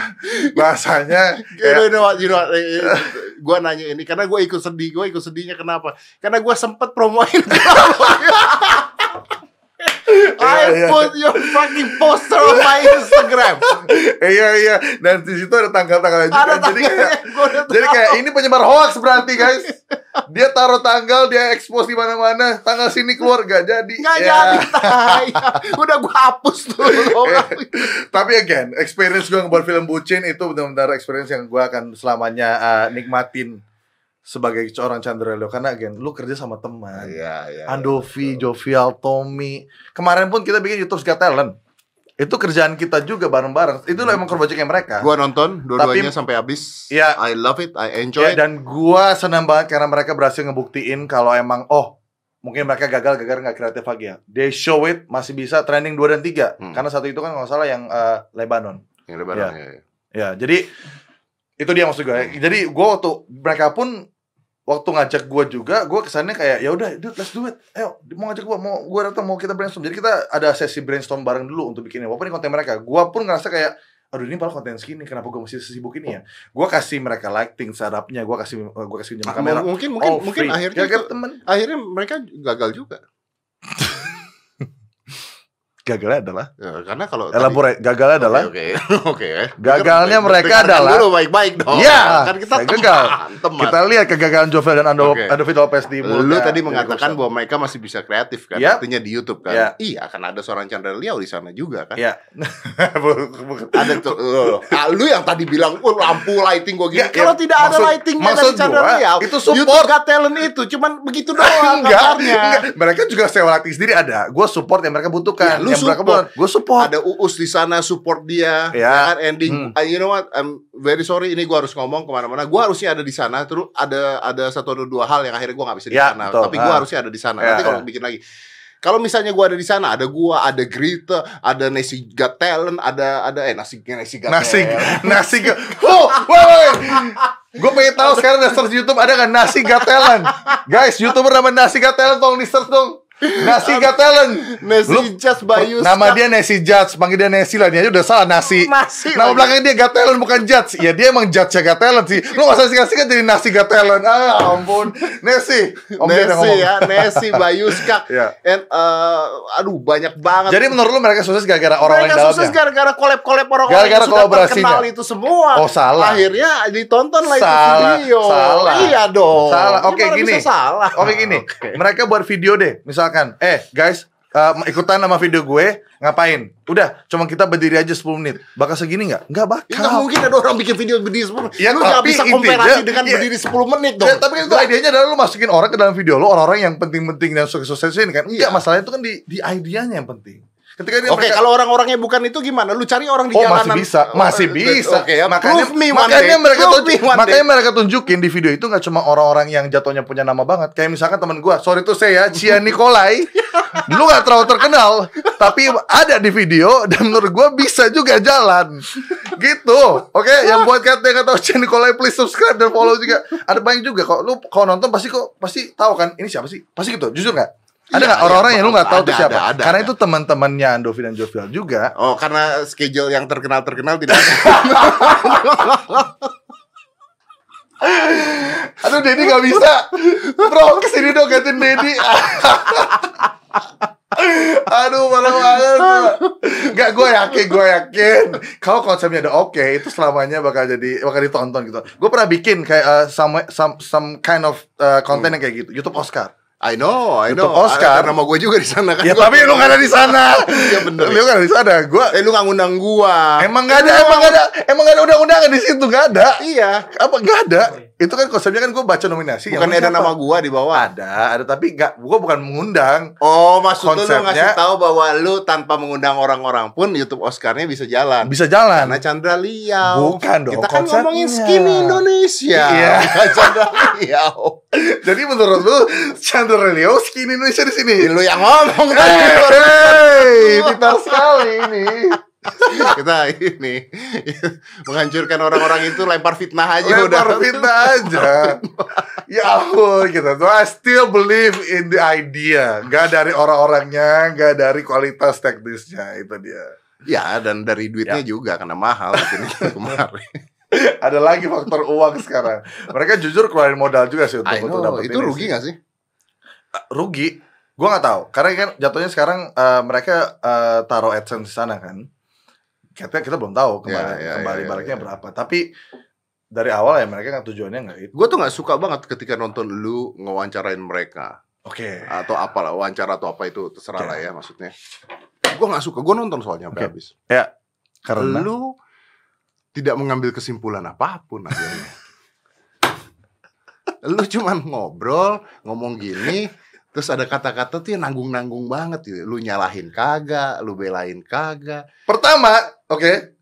Bahasanya 0.52 1.40
You 1.58 1.72
know, 1.74 1.84
you 1.84 1.90
know 1.90 2.02
what, 2.02 2.16
you 2.18 2.28
know 2.28 2.38
what, 2.38 2.50
eh, 2.52 2.80
eh, 2.80 3.00
gua 3.38 3.58
nanya 3.58 3.90
ini 3.90 4.02
karena 4.02 4.24
gue 4.24 4.40
ikut 4.44 4.58
sedih, 4.58 4.90
gue 4.90 5.04
ikut 5.08 5.22
sedihnya 5.22 5.54
kenapa? 5.54 5.94
Karena 6.18 6.38
gue 6.38 6.54
sempet 6.54 6.90
promoin 6.90 7.28
I 10.08 10.40
Iya, 10.40 10.66
iya. 10.72 10.88
put 10.88 11.12
your 11.14 11.36
fucking 11.52 12.00
poster 12.00 12.40
on 12.40 12.56
my 12.56 12.80
Instagram. 12.80 13.60
iya 14.18 14.48
iya 14.56 14.74
dan 14.98 15.20
di 15.20 15.36
situ 15.36 15.52
ada 15.52 15.68
tanggal-tanggalnya 15.68 16.32
juga. 16.32 16.40
Ada 16.40 16.54
jadi 16.64 16.80
kayak 16.82 17.10
jadi 17.68 17.86
kayak 17.86 18.10
ini 18.16 18.28
penyebar 18.32 18.64
hoax 18.64 18.96
berarti 18.96 19.32
guys. 19.34 19.62
Dia 20.28 20.50
taruh 20.50 20.82
tanggal, 20.82 21.30
dia 21.30 21.54
expose 21.54 21.86
di 21.86 21.94
mana-mana. 21.94 22.58
Tanggal 22.58 22.90
sini 22.90 23.14
keluar 23.14 23.46
gak 23.46 23.62
jadi. 23.62 23.94
Nggak 23.94 24.16
Ya. 24.18 24.34
jadi. 24.58 24.58
Udah 25.78 25.96
gue 25.96 26.10
hapus 26.10 26.58
tuh. 26.66 26.84
Tapi 28.10 28.32
again, 28.34 28.74
experience 28.74 29.30
gue 29.30 29.38
ngebuat 29.38 29.62
film 29.62 29.86
bucin 29.86 30.26
itu 30.26 30.42
benar-benar 30.42 30.90
experience 30.90 31.30
yang 31.30 31.46
gue 31.46 31.62
akan 31.62 31.94
selamanya 31.94 32.50
uh, 32.58 32.86
nikmatin 32.90 33.62
sebagai 34.28 34.68
seorang 34.68 35.00
Chandra 35.00 35.32
Leo 35.32 35.48
karena 35.48 35.72
again 35.72 35.96
lu 35.96 36.12
kerja 36.12 36.36
sama 36.36 36.60
teman. 36.60 37.08
Iya, 37.08 37.48
iya. 37.48 37.64
Andovi, 37.64 38.36
Jovial, 38.36 39.00
Tommy. 39.00 39.64
Kemarin 39.96 40.28
pun 40.28 40.44
kita 40.44 40.60
bikin 40.60 40.84
YouTube's 40.84 41.00
Got 41.00 41.16
Talent. 41.16 41.56
Itu 42.12 42.34
kerjaan 42.34 42.74
kita 42.74 43.00
juga 43.00 43.30
bareng-bareng. 43.30 43.86
Itu 43.86 44.02
lah 44.02 44.12
emang 44.12 44.28
projectnya 44.28 44.66
mereka. 44.66 45.00
Gue 45.00 45.14
nonton 45.14 45.64
dua-duanya 45.64 46.10
sampai 46.10 46.36
habis. 46.36 46.90
Iya. 46.90 47.16
I 47.16 47.32
love 47.32 47.56
it, 47.56 47.72
I 47.72 48.02
enjoy 48.02 48.20
Ya, 48.20 48.34
it. 48.34 48.36
dan 48.36 48.60
gua 48.60 49.14
senang 49.14 49.48
banget 49.48 49.72
karena 49.72 49.88
mereka 49.88 50.12
berhasil 50.12 50.42
ngebuktiin 50.42 51.06
kalau 51.06 51.32
emang 51.32 51.64
oh 51.70 51.96
mungkin 52.38 52.66
mereka 52.66 52.86
gagal 52.86 53.16
gagal 53.16 53.38
nggak 53.40 53.56
kreatif 53.56 53.86
lagi 53.86 54.04
ya. 54.04 54.16
They 54.26 54.50
show 54.50 54.84
it 54.84 55.08
masih 55.08 55.32
bisa 55.32 55.62
trending 55.62 55.94
2 55.94 56.04
dan 56.10 56.20
3 56.20 56.58
Hmm. 56.58 56.74
Karena 56.74 56.90
satu 56.90 57.06
itu 57.06 57.16
kan 57.18 57.32
kalau 57.32 57.46
salah 57.46 57.64
yang 57.64 57.86
eh, 57.86 58.18
Lebanon. 58.34 58.82
Yang 59.08 59.16
lebaran, 59.24 59.40
Iya. 59.40 59.48
ya, 59.48 59.64
ya. 59.64 59.80
Ya, 60.10 60.28
jadi 60.36 60.68
itu 61.56 61.70
dia 61.72 61.84
maksud 61.86 62.02
gue. 62.02 62.36
Jadi 62.36 62.58
gua 62.68 62.98
waktu 62.98 63.10
mereka 63.30 63.72
pun 63.72 64.10
waktu 64.68 64.88
ngajak 64.92 65.22
gua 65.24 65.48
juga, 65.48 65.88
gua 65.88 66.04
kesannya 66.04 66.36
kayak 66.36 66.60
ya 66.60 66.68
udah, 66.68 67.00
dude, 67.00 67.16
let's 67.16 67.32
do 67.32 67.48
it. 67.48 67.56
Ayo, 67.72 67.96
mau 68.12 68.28
ngajak 68.28 68.44
gua, 68.44 68.60
mau 68.60 68.84
gua 68.84 69.08
datang, 69.08 69.24
mau 69.24 69.40
kita 69.40 69.56
brainstorm. 69.56 69.80
Jadi 69.88 69.96
kita 69.96 70.28
ada 70.28 70.52
sesi 70.52 70.84
brainstorm 70.84 71.24
bareng 71.24 71.48
dulu 71.48 71.72
untuk 71.72 71.88
bikinnya. 71.88 72.04
Walaupun 72.04 72.28
ini 72.28 72.34
konten 72.36 72.52
mereka, 72.52 72.76
gua 72.76 73.08
pun 73.08 73.24
ngerasa 73.24 73.48
kayak 73.48 73.72
aduh 74.08 74.24
ini 74.24 74.40
malah 74.40 74.52
konten 74.52 74.76
segini, 74.80 75.04
kenapa 75.04 75.28
gua 75.28 75.44
mesti 75.44 75.60
sibuk 75.60 75.92
ini 75.96 76.16
ya? 76.16 76.20
Gua 76.52 76.64
kasih 76.64 77.00
mereka 77.00 77.28
lighting, 77.28 77.72
setupnya, 77.72 78.24
gua 78.24 78.40
kasih 78.40 78.68
gua 78.72 78.98
kasih 79.00 79.20
jam 79.20 79.32
Ah, 79.32 79.36
kamera. 79.36 79.60
mungkin 79.64 79.88
mungkin 79.92 80.12
mungkin 80.20 80.48
akhirnya 80.48 80.84
itu- 80.84 81.08
temen 81.08 81.30
akhirnya 81.44 81.76
mereka 81.80 82.14
gagal 82.20 82.70
juga. 82.76 83.00
Gagalnya 85.88 86.20
adalah 86.20 86.46
Ya, 86.54 86.70
karena 86.84 87.04
kalau 87.08 87.24
tadi- 87.28 87.38
elaborate 87.40 87.78
gagalnya 87.80 88.18
adalah 88.20 88.42
Oke, 88.44 88.66
oke. 89.12 89.30
Gagalnya 89.56 90.18
Dengar- 90.20 90.26
mereka 90.28 90.46
dengarkan 90.48 90.68
adalah- 90.68 90.92
dulu 90.92 91.06
baik-baik 91.16 91.52
dong. 91.64 91.78
Iya, 91.80 92.00
kan 92.28 92.36
kita 92.36 92.54
saya 92.54 92.66
gagal. 92.68 93.02
teman, 93.08 93.30
teman. 93.40 93.60
kita 93.64 93.78
lihat 93.88 94.04
kegagalan 94.04 94.48
Jovel 94.52 94.74
dan 94.76 94.86
Ando 94.92 95.04
Oke. 95.16 95.24
Ando 95.26 95.44
Lopez 95.48 95.84
di 95.88 95.98
Lu 96.04 96.36
tadi 96.38 96.44
Deddy 96.48 96.60
mengatakan 96.62 97.10
bahwa 97.16 97.30
mereka 97.40 97.54
masih 97.58 97.78
bisa 97.78 97.98
kreatif 98.02 98.46
kan, 98.46 98.60
Yap. 98.60 98.78
artinya 98.78 99.00
di 99.00 99.10
YouTube 99.10 99.40
kan. 99.42 99.52
Iya. 99.54 99.68
Iya, 99.78 99.98
akan 100.06 100.20
ada 100.30 100.40
seorang 100.44 100.66
Chandra 100.68 100.94
Liao 100.94 101.18
di 101.18 101.26
sana 101.26 101.50
juga 101.50 101.88
kan. 101.88 101.96
Iya. 101.98 102.14
Bukan. 103.48 103.66
Ada 103.72 103.92
tuh, 104.00 104.14
uh, 104.14 104.60
ah, 104.70 104.86
lu 104.90 105.04
yang 105.06 105.22
tadi 105.24 105.44
bilang, 105.44 105.78
oh, 105.80 105.94
lampu 105.94 106.34
lighting 106.38 106.74
gua 106.76 106.88
gini. 106.90 107.02
Ya, 107.02 107.08
Kalau 107.10 107.34
ya, 107.34 107.40
tidak 107.40 107.58
ada 107.58 107.68
maksud- 107.70 107.86
lightingnya 107.88 108.26
maksud 108.30 108.44
dari 108.44 108.58
Chandra 108.58 108.80
gua, 108.80 108.94
Liao, 108.98 109.18
itu 109.22 109.36
support. 109.38 109.56
YouTube 109.58 109.86
Got 109.88 110.02
Talent 110.04 110.36
itu 110.38 110.62
cuman 110.76 110.90
begitu 111.02 111.30
doang 111.32 111.78
enggak, 111.82 112.02
enggak. 112.18 112.60
Mereka 112.74 113.00
juga 113.08 113.24
sewa 113.28 113.58
latih 113.58 113.72
sendiri 113.72 113.92
ada. 113.94 114.28
Gue 114.28 114.46
support 114.46 114.80
yang 114.84 114.92
mereka 114.94 115.08
butuhkan. 115.08 115.58
Ya, 115.58 115.62
lu 115.62 115.70
mereka 115.70 115.77
support. 115.80 116.24
Gue 116.32 116.48
support. 116.48 116.82
Ada 116.86 116.98
Uus 117.00 117.34
di 117.34 117.44
sana 117.44 117.76
support 117.78 118.20
dia, 118.22 118.70
Ya. 118.70 119.12
kan 119.12 119.18
ending. 119.20 119.70
Hmm. 119.70 119.82
You 119.82 119.98
know 119.98 120.08
what? 120.08 120.26
I'm 120.30 120.62
very 120.72 121.02
sorry 121.02 121.30
ini 121.30 121.42
gua 121.42 121.62
harus 121.62 121.72
ngomong 121.72 122.02
ke 122.02 122.10
mana-mana. 122.10 122.42
Gua 122.44 122.66
harusnya 122.66 122.92
ada 122.92 123.00
di 123.00 123.10
sana. 123.10 123.42
Terus 123.44 123.70
ada 123.72 124.18
ada 124.20 124.44
satu 124.48 124.70
atau 124.70 124.84
dua 124.84 125.04
hal 125.04 125.22
yang 125.22 125.32
akhirnya 125.32 125.54
gua 125.54 125.66
nggak 125.70 125.78
bisa 125.78 125.88
di 125.88 125.96
Ya, 125.96 126.10
sana. 126.10 126.28
betul. 126.28 126.42
Tapi 126.44 126.56
gua 126.56 126.70
Ah. 126.70 126.76
harusnya 126.78 126.98
ada 127.00 127.10
di 127.10 127.20
sana. 127.20 127.38
Ya, 127.38 127.46
Nanti 127.52 127.62
kalau 127.62 127.80
ya. 127.80 127.86
bikin 127.86 128.02
lagi. 128.02 128.18
Kalau 128.78 129.02
misalnya 129.02 129.34
gua 129.34 129.50
ada 129.50 129.58
di 129.58 129.66
sana, 129.66 129.90
ada 129.90 130.06
gua, 130.06 130.46
ada 130.46 130.62
Grita, 130.62 131.26
ada 131.42 131.66
Nasi 131.66 132.06
Got 132.08 132.38
Talent, 132.38 132.78
ada 132.78 133.26
ada 133.26 133.42
eh 133.42 133.52
nasi 133.52 133.82
nasi 133.82 134.22
Got 134.22 134.30
Nasi 134.30 134.62
Talent. 134.62 135.02
nasi 135.10 135.36
ga- 135.42 135.58
Oh, 135.82 136.06
woi, 136.06 136.44
woi. 136.46 136.68
Gue 137.58 137.70
pengen 137.72 137.96
tahu 137.96 138.12
sekarang 138.14 138.38
udah 138.38 138.52
search 138.52 138.70
YouTube 138.70 138.94
ada 138.94 139.18
nggak 139.18 139.32
nasi 139.32 139.64
got 139.64 139.82
talent? 139.82 140.22
Guys, 140.68 141.00
youtuber 141.00 141.32
nama 141.32 141.50
nasi 141.50 141.80
got 141.80 141.96
talent 141.96 142.20
tolong 142.20 142.38
di 142.38 142.46
search 142.46 142.68
dong. 142.68 143.02
Nasi 143.18 143.74
got 143.76 143.94
talent. 143.94 144.32
Nasi 144.62 144.94
Lu- 144.94 145.18
Just 145.18 145.42
Bayu. 145.42 145.82
Nama 145.82 146.14
dia 146.14 146.30
Nasi 146.30 146.62
Judge, 146.62 146.94
panggil 146.94 147.18
dia 147.18 147.26
Nasi 147.26 147.58
lah. 147.58 147.66
Dia 147.66 147.82
aja 147.82 147.90
udah 147.90 148.04
salah 148.06 148.24
Nasi. 148.24 148.62
Nasi 148.70 149.10
Nama 149.10 149.26
lagi. 149.26 149.34
belakang 149.34 149.58
dia 149.60 149.74
Got 149.74 149.92
Talent 149.92 150.18
bukan 150.18 150.40
Judge. 150.46 150.78
Ya 150.78 150.94
dia 150.94 151.10
emang 151.10 151.26
Judge 151.26 151.50
ya 151.50 151.62
Got 151.64 151.78
Talent 151.78 152.06
sih. 152.06 152.22
Lu 152.32 152.46
gak 152.46 152.54
usah 152.54 152.66
singkat-singkat 152.70 153.06
jadi 153.08 153.22
Nasi 153.22 153.48
Got 153.50 153.66
Talent. 153.66 154.02
Ah 154.06 154.54
ampun. 154.54 154.94
Nasi. 155.20 155.74
Om 155.90 156.06
ngomong. 156.06 156.56
ya, 156.56 156.78
Nesi 156.86 157.28
Bayuska. 157.40 158.06
Iya. 158.06 158.38
And 158.46 158.62
uh, 158.70 159.58
aduh 159.58 159.82
banyak 159.82 160.14
banget. 160.16 160.50
Jadi 160.54 160.64
menurut 160.70 160.90
lu 160.94 161.00
mereka 161.02 161.26
sukses 161.26 161.42
gara-gara 161.42 161.74
orang-orang 161.74 162.06
mereka 162.06 162.16
dalamnya? 162.22 162.34
sukses 162.38 162.50
gara-gara 162.54 162.92
collab-collab 162.94 163.48
orang-orang 163.50 163.74
Gara-gara 163.82 164.04
yang 164.04 164.10
sudah 164.14 164.46
terkenal 164.46 164.82
itu 164.86 165.02
semua. 165.02 165.50
Oh, 165.58 165.66
salah. 165.66 166.14
Akhirnya 166.14 166.50
ditonton 166.70 167.26
lah 167.26 167.36
itu 167.36 167.50
video. 167.98 168.20
salah. 168.22 168.74
Iya 168.78 169.02
dong. 169.10 169.50
Salah. 169.50 169.80
Oke 169.90 170.02
Gimana 170.06 170.16
gini. 170.22 170.32
salah. 170.38 170.90
Oke 170.94 171.12
gini. 171.18 171.38
Oke. 171.42 171.68
Mereka 171.74 172.06
buat 172.06 172.22
video 172.22 172.54
deh. 172.54 172.78
Misalkan, 173.08 173.40
eh 173.40 173.64
guys, 173.72 174.04
eh, 174.28 174.68
ikutan 174.68 175.00
sama 175.00 175.16
video 175.16 175.40
gue, 175.40 175.66
ngapain? 175.98 176.52
Udah, 176.68 177.00
cuma 177.08 177.24
kita 177.24 177.48
berdiri 177.48 177.80
aja 177.80 177.88
10 177.88 178.04
menit. 178.14 178.36
Bakal 178.52 178.76
segini 178.76 179.08
nggak? 179.08 179.32
Nggak 179.32 179.46
bakal. 179.48 179.64
Ya, 179.66 179.76
nggak 179.80 179.94
mungkin 179.96 180.18
ada 180.20 180.36
orang 180.36 180.56
bikin 180.60 180.76
video 180.76 181.00
berdiri 181.00 181.24
10 181.24 181.40
menit. 181.42 181.56
Ya, 181.56 181.72
lu 181.72 181.80
nggak 181.80 181.96
tapi 181.98 182.08
bisa 182.12 182.22
komparasi 182.28 182.80
dengan 182.84 183.04
ya. 183.08 183.12
berdiri 183.16 183.36
10 183.40 183.48
menit 183.66 183.94
dong. 183.96 184.08
Ya, 184.12 184.14
tapi 184.20 184.34
kan 184.36 184.44
itu 184.44 184.54
idenya 184.60 184.88
adalah 184.92 185.06
lu 185.08 185.16
masukin 185.16 185.48
orang 185.48 185.70
ke 185.72 185.78
dalam 185.80 185.94
video 185.96 186.20
lu 186.20 186.28
orang-orang 186.28 186.60
yang 186.62 186.74
penting-penting 186.76 187.30
dan 187.32 187.48
sukses-sukses 187.48 187.96
ini 187.96 188.12
kan. 188.12 188.28
Enggak, 188.28 188.44
Iya. 188.44 188.48
masalahnya 188.52 188.84
itu 188.84 188.92
kan 188.92 189.00
di 189.00 189.12
di 189.24 189.36
idenya 189.40 189.96
yang 189.96 190.04
penting. 190.06 190.44
Ketika 190.78 190.96
dia 191.02 191.10
Oke, 191.10 191.26
mereka- 191.26 191.36
kalau 191.36 191.50
orang-orangnya 191.50 191.98
bukan 191.98 192.22
itu 192.22 192.38
gimana? 192.38 192.70
Lu 192.70 192.86
cari 192.86 193.10
orang 193.10 193.26
di 193.26 193.34
Oh 193.34 193.42
jalanan. 193.42 193.66
masih 193.66 193.82
bisa, 193.82 194.00
masih 194.14 194.46
Oh, 194.46 194.54
bisa. 194.54 194.96
Oke 195.02 195.10
ya, 195.12 195.26
makanya 195.26 195.66
prove 195.66 195.74
me 195.74 195.90
one 195.90 195.98
makanya 195.98 196.22
day. 196.30 196.38
mereka 196.38 196.62
tunjuk, 196.70 197.02
me 197.02 197.08
makanya 197.12 197.44
mereka 197.44 197.70
tunjukin 197.74 198.18
di 198.18 198.28
video 198.28 198.50
itu 198.52 198.62
nggak 198.62 198.80
cuma 198.80 199.02
orang-orang 199.02 199.50
yang 199.50 199.66
jatuhnya 199.66 200.06
punya 200.06 200.22
nama 200.22 200.46
banget. 200.46 200.70
Kayak 200.72 200.94
misalkan 200.94 201.18
teman 201.18 201.42
gua, 201.42 201.58
sorry 201.58 201.82
tuh 201.82 201.92
saya, 201.92 202.30
Cia 202.30 202.56
Nikolai, 202.58 203.26
lu 203.90 204.06
nggak 204.06 204.22
terlalu 204.22 204.46
terkenal, 204.46 204.90
tapi 205.34 205.66
ada 205.84 206.16
di 206.16 206.30
video 206.30 206.86
dan 206.86 207.04
menurut 207.04 207.30
gua 207.30 207.50
bisa 207.50 207.90
juga 207.90 208.16
jalan. 208.18 208.78
Gitu, 209.34 209.80
oke? 210.08 210.34
Yang 210.46 210.60
buat 210.62 210.78
kata 210.80 211.04
yang 211.04 211.26
tahu 211.26 211.38
Cia 211.38 211.56
Nikolai, 211.56 211.94
please 211.94 212.14
subscribe 212.14 212.54
dan 212.54 212.70
follow 212.70 212.94
juga. 212.94 213.26
Ada 213.44 213.58
banyak 213.58 213.82
juga 213.82 214.06
kok. 214.06 214.22
Lu 214.22 214.38
kalau 214.44 214.66
nonton 214.68 214.88
pasti 214.88 215.06
kok 215.06 215.34
pasti 215.36 215.74
tahu 215.74 215.94
kan? 215.94 216.14
Ini 216.14 216.26
siapa 216.26 216.46
sih? 216.46 216.62
Pasti 216.64 216.94
gitu. 216.94 217.10
Jujur 217.10 217.34
nggak? 217.34 217.50
Ada 217.88 217.96
Iya, 217.96 218.04
nggak 218.04 218.20
iya, 218.20 218.26
orang-orang 218.28 218.52
yang 218.52 218.64
lu 218.68 218.72
nggak 218.76 218.90
tahu 218.92 219.00
ada, 219.00 219.08
tuh 219.08 219.14
siapa? 219.16 219.32
ada, 219.32 219.48
ada, 219.48 219.62
Karena 219.64 219.78
ada. 219.80 219.86
itu 219.88 219.94
teman-temannya 219.96 220.68
Andovi 220.76 221.00
dan 221.00 221.14
Jovial 221.16 221.48
juga. 221.48 221.96
Oh, 221.96 222.20
karena 222.20 222.60
schedule 222.68 223.08
yang 223.08 223.24
terkenal-terkenal 223.24 223.96
tidak 223.96 224.20
ada. 224.20 224.32
Aduh 228.78 229.00
Dedi 229.06 229.22
gak 229.22 229.42
bisa 229.46 229.86
Bro 230.34 230.82
ke 230.82 230.90
sini 230.90 231.14
dong 231.14 231.30
gantiin 231.30 231.62
Dedi 231.62 231.94
Aduh 234.82 235.06
malah 235.14 235.30
banget 235.30 235.78
Gak 236.74 236.90
gue 236.90 237.06
yakin 237.06 237.44
Gue 237.46 237.66
yakin 237.70 238.24
Kalau 238.58 238.82
konsepnya 238.82 239.30
udah 239.30 239.34
oke 239.46 239.62
Itu 239.78 239.94
selamanya 239.94 240.42
bakal 240.42 240.66
jadi 240.66 241.06
Bakal 241.06 241.30
ditonton 241.30 241.70
gitu 241.70 241.78
Gue 242.02 242.08
pernah 242.10 242.26
bikin 242.26 242.66
kayak 242.66 242.86
uh, 242.86 243.06
some, 243.06 243.38
some, 243.46 243.78
some 243.78 244.18
kind 244.18 244.42
of 244.42 244.58
uh, 244.82 244.98
konten 245.06 245.38
yang 245.38 245.42
kayak 245.42 245.62
gitu 245.62 245.70
YouTube 245.70 245.94
Oscar 245.94 246.34
I 246.58 246.74
know, 246.74 247.14
I 247.16 247.38
know. 247.38 247.54
Oscar. 247.54 248.02
Ada 248.02 248.10
nama 248.10 248.26
gue 248.26 248.38
juga 248.38 248.58
di 248.58 248.66
sana 248.66 248.92
kan. 248.92 249.06
Ya 249.06 249.14
Gua- 249.14 249.30
tapi 249.30 249.38
lu 249.40 249.54
gak 249.54 249.68
ada 249.68 249.78
di 249.78 249.86
sana 249.86 250.34
Iya 250.68 250.78
bener. 250.82 251.06
Lu 251.06 251.22
gak 251.22 251.36
ada 251.36 251.44
di 251.44 251.52
sana 251.52 251.72
Gue 251.84 252.02
Eh 252.10 252.20
lu 252.20 252.34
gak 252.34 252.44
ngundang 252.44 252.74
gua. 252.76 253.38
Emang 253.40 253.62
gak 253.64 253.86
ada 253.86 253.94
Emang 254.02 254.18
gak 254.18 254.32
ada 254.34 254.42
Emang 254.66 254.82
gak 254.82 254.94
ada 254.94 255.02
undang-undangan 255.06 255.48
di 255.48 255.60
situ 255.60 255.84
Gak 255.86 256.04
ada 256.10 256.28
Iya. 256.42 256.82
Apa 256.98 257.14
gak 257.16 257.38
ada 257.46 257.62
Itu 257.94 258.10
kan 258.12 258.26
konsepnya 258.26 258.58
kan 258.60 258.70
gue 258.70 258.82
baca 258.84 259.06
nominasi 259.06 259.50
Bukan 259.50 259.58
yang 259.64 259.74
ada 259.76 259.86
siapa? 259.88 259.98
nama 259.98 260.10
gua 260.12 260.36
di 260.38 260.46
bawah. 260.48 260.78
Ada, 260.80 261.10
ada 261.32 261.42
tapi 261.44 261.74
nggak, 261.74 261.98
gua 261.98 262.18
bukan 262.18 262.38
mengundang. 262.38 263.18
Oh, 263.18 263.58
maksud 263.58 263.90
lu 263.90 263.94
lu 263.96 264.00
Konsepnya- 264.00 264.22
ngasih 264.46 264.54
tahu 264.54 264.74
bahwa 264.78 265.04
lu 265.16 265.42
tanpa 265.42 265.74
mengundang 265.74 266.14
orang-orang 266.14 266.70
pun 266.70 266.90
YouTube 266.92 267.22
Oscar-nya 267.22 267.66
bisa 267.66 267.82
jalan. 267.84 268.22
Bisa 268.24 268.46
jalan. 268.46 268.86
Karena 268.86 269.02
Chandra 269.02 269.34
Liao. 269.34 270.14
Bukan 270.14 270.38
dong, 270.42 270.54
Kita 270.54 270.66
kan 270.68 270.74
konsepnya. 270.80 271.02
ngomongin 271.02 271.26
skinny 271.26 271.74
Indonesia. 271.82 272.62
Iya. 272.68 272.92
Bukan 273.02 273.28
Chandra 273.36 273.66
Liao. 273.96 274.42
Jadi 275.00 275.22
menurut 275.24 275.64
lu 275.64 275.78
Chandra 276.16 276.68
Leo 276.70 277.00
skin 277.00 277.24
Indonesia 277.26 277.64
di 277.64 277.72
sini? 277.72 277.96
Lu 278.04 278.20
yang 278.20 278.36
ngomong 278.36 278.92
Hey, 278.92 279.08
tadi. 279.40 279.56
hey, 279.56 280.38
pintar 280.62 280.94
sekali 281.00 281.50
ini. 281.58 281.86
Kita 282.68 283.28
ini 283.34 283.74
menghancurkan 284.84 285.36
orang-orang 285.38 285.88
itu 285.88 286.04
lempar 286.04 286.36
fitnah 286.36 286.68
aja 286.70 286.94
udah. 287.00 287.20
Lempar 287.24 287.30
fitnah 287.40 287.76
aja. 287.90 288.28
ya 289.26 289.42
ampun 289.58 290.08
gitu. 290.08 290.30
So, 290.36 290.46
I 290.46 290.64
still 290.64 291.08
believe 291.08 291.56
in 291.66 291.88
the 291.88 292.00
idea. 292.00 292.84
Gak 292.86 293.10
dari 293.10 293.32
orang-orangnya, 293.32 294.32
gak 294.32 294.54
dari 294.54 294.80
kualitas 294.80 295.40
teknisnya 295.40 296.16
itu 296.16 296.36
dia. 296.38 296.64
Ya, 297.04 297.36
dan 297.38 297.62
dari 297.62 297.88
duitnya 297.88 298.20
Ya. 298.20 298.26
juga 298.26 298.56
karena 298.56 298.74
mahal 298.74 299.14
bikin 299.14 299.40
itu 299.44 299.64
kemarin. 299.76 300.28
Ada 301.06 301.18
lagi 301.18 301.46
faktor 301.46 301.80
uang 301.84 302.20
sekarang. 302.20 302.60
Mereka 302.88 303.16
jujur 303.18 303.48
keluarin 303.48 303.76
modal 303.76 304.06
juga 304.06 304.26
sih 304.26 304.40
untuk, 304.40 304.52
I 304.52 304.60
untuk 304.60 304.80
dapet 304.80 305.08
itu 305.08 305.18
rugi 305.18 305.44
sih. 305.44 305.48
gak 305.48 305.62
sih? 305.64 305.74
rugi 306.88 307.40
gue 307.74 307.86
nggak 307.86 308.04
tahu 308.04 308.20
karena 308.28 308.50
kan 308.52 308.68
jatuhnya 308.76 309.08
sekarang 309.08 309.40
eh, 309.50 309.82
mereka 309.82 310.36
eh, 310.36 310.80
taruh 310.84 311.14
adsense 311.14 311.48
di 311.48 311.54
sana 311.54 311.80
kan 311.80 312.04
kita 312.92 313.22
kita 313.22 313.38
belum 313.38 313.54
tahu 313.54 313.86
kembali 313.86 314.12
Ya, 314.12 314.20
ya, 314.20 314.32
kembali 314.42 314.60
ya, 314.60 314.66
ya, 314.66 314.68
baliknya 314.68 314.96
ya. 314.98 315.00
berapa 315.00 315.26
tapi 315.32 315.72
dari 316.44 316.68
awal 316.68 316.98
ya 316.98 317.06
mereka 317.08 317.40
kan 317.40 317.42
tujuannya 317.46 317.80
nggak 317.86 317.98
itu 318.02 318.12
Gue 318.12 318.26
tuh 318.26 318.36
nggak 318.36 318.52
suka 318.52 318.76
banget 318.76 319.06
ketika 319.06 319.38
nonton 319.38 319.70
lu 319.70 320.12
ngewawancarain 320.18 320.76
mereka 320.76 321.40
oke 321.64 321.88
atau 322.04 322.34
apalah 322.34 322.74
wawancara 322.74 323.16
atau 323.16 323.32
apa 323.32 323.46
itu 323.46 323.70
terserah 323.70 324.02
Oke. 324.02 324.08
lah 324.10 324.16
ya 324.18 324.30
maksudnya. 324.32 324.70
Gue 325.56 325.66
nggak 325.68 325.84
suka. 325.84 325.98
Gue 326.00 326.14
nonton 326.16 326.40
soalnya 326.40 326.68
sampai 326.68 326.82
Oke. 326.84 326.88
habis. 326.92 327.06
ya 327.24 327.52
karena 328.00 328.40
Lu 328.40 328.76
tidak 329.78 329.94
mengambil 329.94 330.30
kesimpulan 330.30 330.82
apa 330.82 331.22
pun 331.22 331.44
akhirnya. 331.44 331.90
lu 334.04 334.22
cuman 334.22 334.62
ngobrol, 334.62 335.42
ngomong 335.62 335.98
gini, 335.98 336.46
terus 336.90 337.08
ada 337.08 337.26
kata-kata 337.26 337.82
tuh 337.82 337.90
yang 337.92 338.06
nanggung-nanggung 338.06 338.66
banget 338.66 339.00
gitu. 339.02 339.26
Lu 339.26 339.36
nyalahin 339.38 339.90
kagak, 339.90 340.62
lu 340.62 340.74
belain 340.74 341.18
kagak. 341.20 341.88
pertama 342.06 342.54
oke 342.86 343.34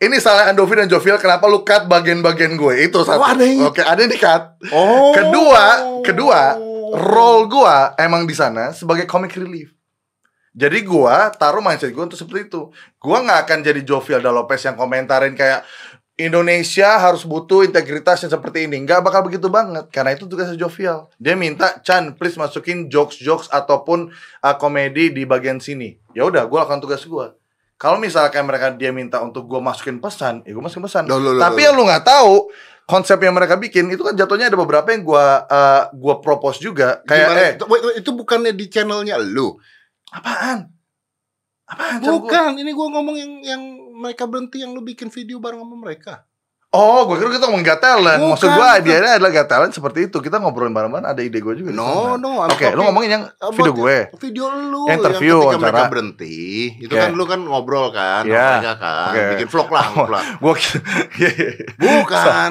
ini 0.00 0.16
salah 0.16 0.48
Andovi 0.48 0.72
dan 0.74 0.88
Jovial 0.88 1.20
kenapa 1.20 1.44
lu 1.44 1.60
cut 1.60 1.84
bagian-bagian 1.84 2.56
gue 2.56 2.88
itu 2.88 2.98
satu 3.04 3.20
Oh, 3.20 3.28
ada 3.28 3.44
yang- 3.44 3.68
oke 3.68 3.82
ada 3.84 4.00
yang 4.00 4.08
di 4.08 4.16
cut 4.16 4.42
Oh. 4.72 5.12
Kedua, 5.12 5.64
kedua, 6.00 6.40
role 6.90 7.44
gua 7.46 7.76
emang 7.96 8.24
di 8.24 8.32
sana 8.32 8.72
sebagai 8.72 9.04
comic 9.04 9.36
relief. 9.36 9.68
Jadi 10.50 10.82
gua 10.82 11.30
taruh 11.30 11.62
mindset 11.62 11.94
gua 11.94 12.10
untuk 12.10 12.18
seperti 12.18 12.50
itu. 12.50 12.68
Gua 12.98 13.22
nggak 13.22 13.40
akan 13.46 13.58
jadi 13.62 13.80
Jovial 13.80 14.18
dan 14.18 14.34
Lopez 14.34 14.60
yang 14.62 14.74
komentarin 14.74 15.34
kayak 15.34 15.62
Indonesia 16.16 17.00
harus 17.00 17.24
butuh 17.24 17.64
integritas 17.64 18.20
yang 18.20 18.28
seperti 18.28 18.68
ini. 18.68 18.84
Nggak 18.84 19.00
bakal 19.00 19.24
begitu 19.24 19.48
banget. 19.48 19.88
Karena 19.88 20.12
itu 20.12 20.28
tugasnya 20.28 20.58
Jovial. 20.58 21.08
Dia 21.16 21.32
minta 21.32 21.80
Chan, 21.80 22.12
please 22.12 22.36
masukin 22.36 22.92
jokes-jokes 22.92 23.48
ataupun 23.48 24.12
uh, 24.42 24.56
komedi 24.58 25.08
di 25.08 25.24
bagian 25.24 25.56
sini. 25.56 25.96
Ya 26.12 26.28
udah, 26.28 26.44
gua 26.44 26.66
lakukan 26.66 26.82
tugas 26.82 27.06
gua. 27.06 27.32
Kalau 27.80 27.96
misalkan 27.96 28.44
mereka 28.44 28.68
dia 28.76 28.92
minta 28.92 29.24
untuk 29.24 29.48
gua 29.48 29.64
masukin 29.64 29.96
pesan, 29.96 30.44
ya 30.44 30.52
gua 30.52 30.68
masukin 30.68 30.84
pesan. 30.84 31.08
Loh, 31.08 31.16
loh, 31.16 31.40
Tapi 31.40 31.56
loh. 31.56 31.66
yang 31.70 31.74
lu 31.80 31.84
nggak 31.88 32.04
tahu 32.04 32.52
konsep 32.84 33.16
yang 33.22 33.32
mereka 33.32 33.54
bikin 33.56 33.88
itu 33.88 34.02
kan 34.02 34.12
jatuhnya 34.12 34.52
ada 34.52 34.58
beberapa 34.58 34.90
yang 34.92 35.00
gua 35.00 35.46
uh, 35.48 35.82
gua 35.96 36.20
propose 36.20 36.60
juga 36.60 37.00
kayak 37.08 37.26
Gimana? 37.32 37.40
eh 37.40 37.50
Itu- 37.56 37.94
itu 38.04 38.10
bukannya 38.12 38.52
di 38.52 38.66
channelnya 38.68 39.16
lu? 39.16 39.56
Apaan 40.10 40.58
apaan 41.64 41.96
Chan? 41.96 42.08
Gua- 42.08 42.18
Bukan, 42.20 42.50
ini 42.56 42.70
gua 42.70 42.88
ngomong 42.90 43.14
yang 43.14 43.32
yang 43.44 43.62
mereka 43.94 44.24
berhenti 44.24 44.58
yang 44.58 44.70
lu 44.70 44.80
bikin 44.80 45.06
video 45.08 45.38
bareng 45.38 45.58
sama 45.58 45.76
mereka. 45.76 46.26
oh 46.70 47.02
gua 47.02 47.16
kira 47.16 47.30
kita 47.32 47.44
ngomong 47.44 47.62
gak 47.62 47.78
talent 47.78 48.22
maksud 48.24 48.46
Bukan, 48.46 48.54
gua 48.54 48.66
bukan. 48.68 48.80
idenya 48.80 49.10
adalah 49.12 49.30
gak 49.32 49.48
talent 49.48 49.72
seperti 49.72 50.06
itu 50.06 50.18
kita 50.18 50.36
ngobrolin 50.36 50.70
bareng-bareng 50.70 51.02
ada 51.04 51.18
ide 51.18 51.38
gua 51.38 51.50
juga 51.52 51.70
No, 51.72 52.14
no. 52.14 52.38
I'm 52.38 52.46
oke 52.48 52.62
lu 52.62 52.66
talking 52.68 52.84
ngomongin 52.84 53.10
yang 53.10 53.24
video 53.50 53.72
gue 53.72 53.98
Video 54.16 54.44
lu 54.48 54.82
Interview, 54.86 55.36
yang 55.36 55.50
ketika 55.52 55.62
mereka 55.64 55.82
berhenti, 55.88 56.38
itu 56.78 56.86
Oke. 56.88 57.00
kan 57.00 57.10
lu 57.10 57.24
kan 57.24 57.40
ngobrol 57.40 57.90
kan 57.90 58.22
Iya. 58.22 58.46
mereka 58.56 58.74
kan, 58.76 59.10
Oke. 59.10 59.22
bikin 59.34 59.48
vlog 59.48 59.68
lah, 59.68 59.84
vlog 60.38 60.58
Iya, 61.12 61.28
iya. 61.34 61.50
Bukan. 61.82 62.50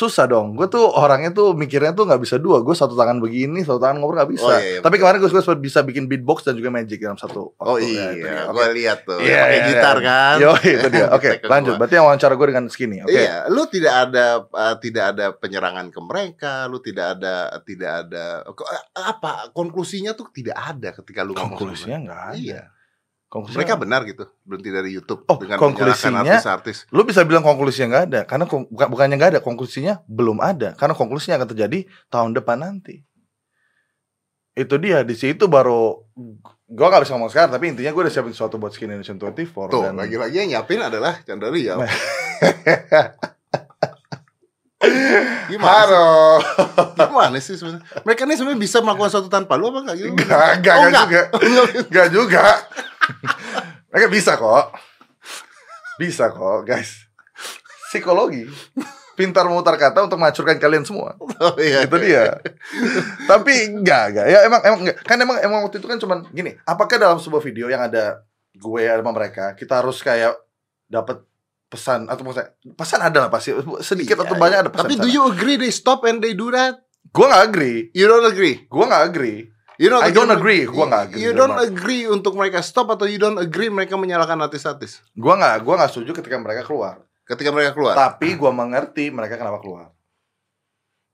Susah 0.00 0.24
dong. 0.24 0.56
Gue 0.56 0.64
tuh 0.72 0.88
orangnya 0.88 1.28
tuh 1.36 1.52
mikirnya 1.52 1.92
tuh 1.92 2.08
nggak 2.08 2.24
bisa 2.24 2.40
dua. 2.40 2.64
Gue 2.64 2.72
satu 2.72 2.96
tangan 2.96 3.20
begini, 3.20 3.60
satu 3.60 3.76
tangan 3.76 4.00
ngobrol 4.00 4.24
nggak 4.24 4.30
bisa. 4.32 4.48
Oh, 4.48 4.56
iya, 4.56 4.64
iya, 4.64 4.80
Tapi 4.80 4.96
kemarin 4.96 5.20
gue 5.20 5.28
bisa 5.60 5.80
bikin 5.84 6.08
beatbox 6.08 6.48
dan 6.48 6.56
juga 6.56 6.72
magic 6.72 7.04
dalam 7.04 7.20
satu. 7.20 7.52
Oh 7.60 7.76
waktu. 7.76 7.92
Ya, 7.92 8.08
iya, 8.16 8.24
dia. 8.24 8.40
gue 8.48 8.66
lihat 8.80 8.98
tuh. 9.04 9.18
Iya, 9.20 9.40
pakai 9.44 9.52
iya, 9.52 9.68
gitar 9.68 9.96
iya. 9.96 10.08
kan. 10.08 10.36
Yo, 10.40 10.50
itu 10.56 10.88
dia. 10.88 11.06
Oke, 11.12 11.30
ke 11.44 11.46
lanjut. 11.52 11.74
Berarti 11.76 11.94
yang 12.00 12.06
wawancara 12.08 12.34
gue 12.40 12.46
dengan 12.48 12.64
skinny. 12.72 12.98
Oke. 13.04 13.12
Iya, 13.12 13.36
lu 13.52 13.62
tidak 13.68 13.94
ada 14.08 14.26
uh, 14.48 14.76
tidak 14.80 15.04
ada 15.16 15.26
penyerangan 15.36 15.86
ke 15.92 16.00
mereka, 16.00 16.54
lu 16.72 16.78
tidak 16.80 17.20
ada 17.20 17.34
tidak 17.60 17.92
ada 18.08 18.24
eh, 18.48 18.84
apa 18.96 19.52
konklusinya 19.52 20.16
tuh 20.16 20.32
tidak 20.32 20.56
ada 20.56 20.96
ketika 20.96 21.20
lu 21.20 21.36
Konklusinya 21.36 21.98
nggak 22.08 22.22
ada. 22.32 22.38
Iya. 22.40 22.62
Konklusinya 23.30 23.62
Mereka 23.62 23.74
benar 23.78 24.02
gitu 24.04 24.26
berhenti 24.42 24.74
dari 24.74 24.90
YouTube 24.90 25.22
Oh, 25.30 25.38
dengan 25.38 25.54
konklusinya- 25.54 26.26
artis-artis. 26.26 26.90
Lu 26.90 27.06
bisa 27.06 27.22
bilang 27.22 27.46
konklusinya 27.46 27.86
nggak 27.86 28.04
ada, 28.10 28.20
karena 28.26 28.42
bukan 28.44 28.86
bukannya 28.90 29.14
nggak 29.14 29.30
ada, 29.38 29.40
konklusinya 29.40 30.02
belum 30.04 30.42
ada, 30.42 30.74
karena 30.74 30.98
konklusinya 30.98 31.38
akan 31.38 31.48
terjadi 31.48 31.86
tahun 32.10 32.34
depan 32.34 32.58
nanti. 32.58 33.06
Itu 34.50 34.82
dia 34.82 35.06
di 35.06 35.14
situ 35.14 35.46
baru 35.46 36.02
gua 36.66 36.86
nggak 36.90 37.06
bisa 37.06 37.14
ngomong 37.14 37.30
sekarang, 37.30 37.54
tapi 37.54 37.70
intinya 37.70 37.88
gue 37.88 38.02
udah 38.02 38.10
siapin 38.10 38.34
sesuatu 38.34 38.58
buat 38.58 38.74
Skin 38.74 38.90
Nation 38.90 39.14
24 39.14 39.70
Tuh, 39.70 39.82
dan 39.86 39.94
lagi-lagi 39.94 40.34
yang 40.36 40.50
nyiapin 40.50 40.82
adalah 40.82 41.22
Chandra 41.22 41.54
Riau. 41.54 41.78
Gimana? 45.46 45.98
sih? 46.40 46.96
Gimana 46.96 47.36
sih 47.38 47.54
sebenarnya? 47.54 47.84
Mereka 48.00 48.20
ini 48.24 48.34
sebenarnya 48.34 48.58
bisa 48.58 48.80
melakukan 48.80 49.08
sesuatu 49.08 49.28
tanpa 49.28 49.54
lu 49.54 49.68
apa 49.68 49.78
enggak 49.84 49.96
gitu? 49.98 50.08
Enggak, 50.14 50.48
enggak, 50.56 50.74
Oh, 50.74 50.82
enggak 50.88 51.04
enggak. 51.04 51.26
juga. 51.28 51.78
Enggak 51.86 52.08
juga. 52.10 52.44
Mereka 53.90 54.08
bisa 54.08 54.38
kok. 54.38 54.74
Bisa 56.00 56.30
kok, 56.32 56.64
guys. 56.64 57.10
Psikologi. 57.90 58.46
Pintar 59.18 59.44
memutar 59.44 59.76
kata 59.76 60.06
untuk 60.08 60.16
menghancurkan 60.16 60.56
kalian 60.56 60.86
semua. 60.86 61.18
Oh, 61.40 61.56
iya. 61.60 61.84
itu 61.84 61.96
dia. 62.00 62.40
Tapi 63.28 63.76
enggak, 63.76 64.16
enggak. 64.16 64.26
Ya 64.30 64.38
emang 64.48 64.60
emang 64.64 64.80
enggak. 64.86 64.96
Kan 65.04 65.18
emang 65.20 65.36
emang 65.42 65.60
waktu 65.66 65.76
itu 65.82 65.88
kan 65.90 65.98
cuman 66.00 66.24
gini, 66.32 66.56
apakah 66.64 66.96
dalam 66.96 67.20
sebuah 67.20 67.42
video 67.44 67.68
yang 67.68 67.84
ada 67.84 68.24
gue 68.56 68.82
sama 68.84 69.12
mereka, 69.12 69.52
kita 69.56 69.80
harus 69.84 70.00
kayak 70.00 70.36
dapat 70.88 71.20
pesan 71.70 72.10
atau 72.10 72.26
maksudnya 72.26 72.50
pesan 72.74 73.00
ada 73.00 73.18
lah 73.26 73.30
pasti 73.30 73.54
sedikit 73.86 74.18
atau 74.26 74.34
Iya, 74.34 74.42
banyak 74.42 74.58
iya. 74.58 74.64
ada 74.66 74.70
pesan. 74.74 74.84
Tapi 74.90 74.94
do 74.98 75.08
you 75.08 75.22
agree 75.30 75.54
they 75.54 75.70
stop 75.70 76.02
and 76.02 76.18
they 76.18 76.34
do 76.34 76.50
that? 76.50 76.82
Gue 77.14 77.26
nggak 77.30 77.44
agree. 77.46 77.78
You 77.94 78.10
don't 78.10 78.26
agree? 78.26 78.66
Gue 78.66 78.84
nggak 78.86 79.04
agree. 79.06 79.48
You 79.80 79.88
don't 79.88 80.04
I 80.04 80.12
don't 80.12 80.28
agree. 80.28 80.68
Gua 80.68 80.84
nggak 80.92 81.02
agree 81.08 81.24
You 81.24 81.32
don't 81.32 81.56
agree 81.56 82.04
untuk 82.04 82.36
mereka 82.36 82.60
stop 82.60 82.92
atau 82.92 83.08
you 83.08 83.16
don't 83.16 83.40
agree 83.40 83.72
mereka 83.72 83.96
menyalahkan 83.96 84.36
artis-artis 84.36 85.00
Gue 85.16 85.32
nggak 85.32 85.64
gue 85.64 85.74
nggak 85.74 85.90
setuju 85.90 86.10
ketika 86.20 86.36
mereka 86.36 86.68
keluar. 86.68 87.00
ketika 87.24 87.48
mereka 87.54 87.72
keluar. 87.72 87.94
Tapi 87.96 88.36
gue 88.36 88.50
mengerti 88.52 89.08
mereka 89.08 89.40
kenapa 89.40 89.62
keluar. 89.64 89.94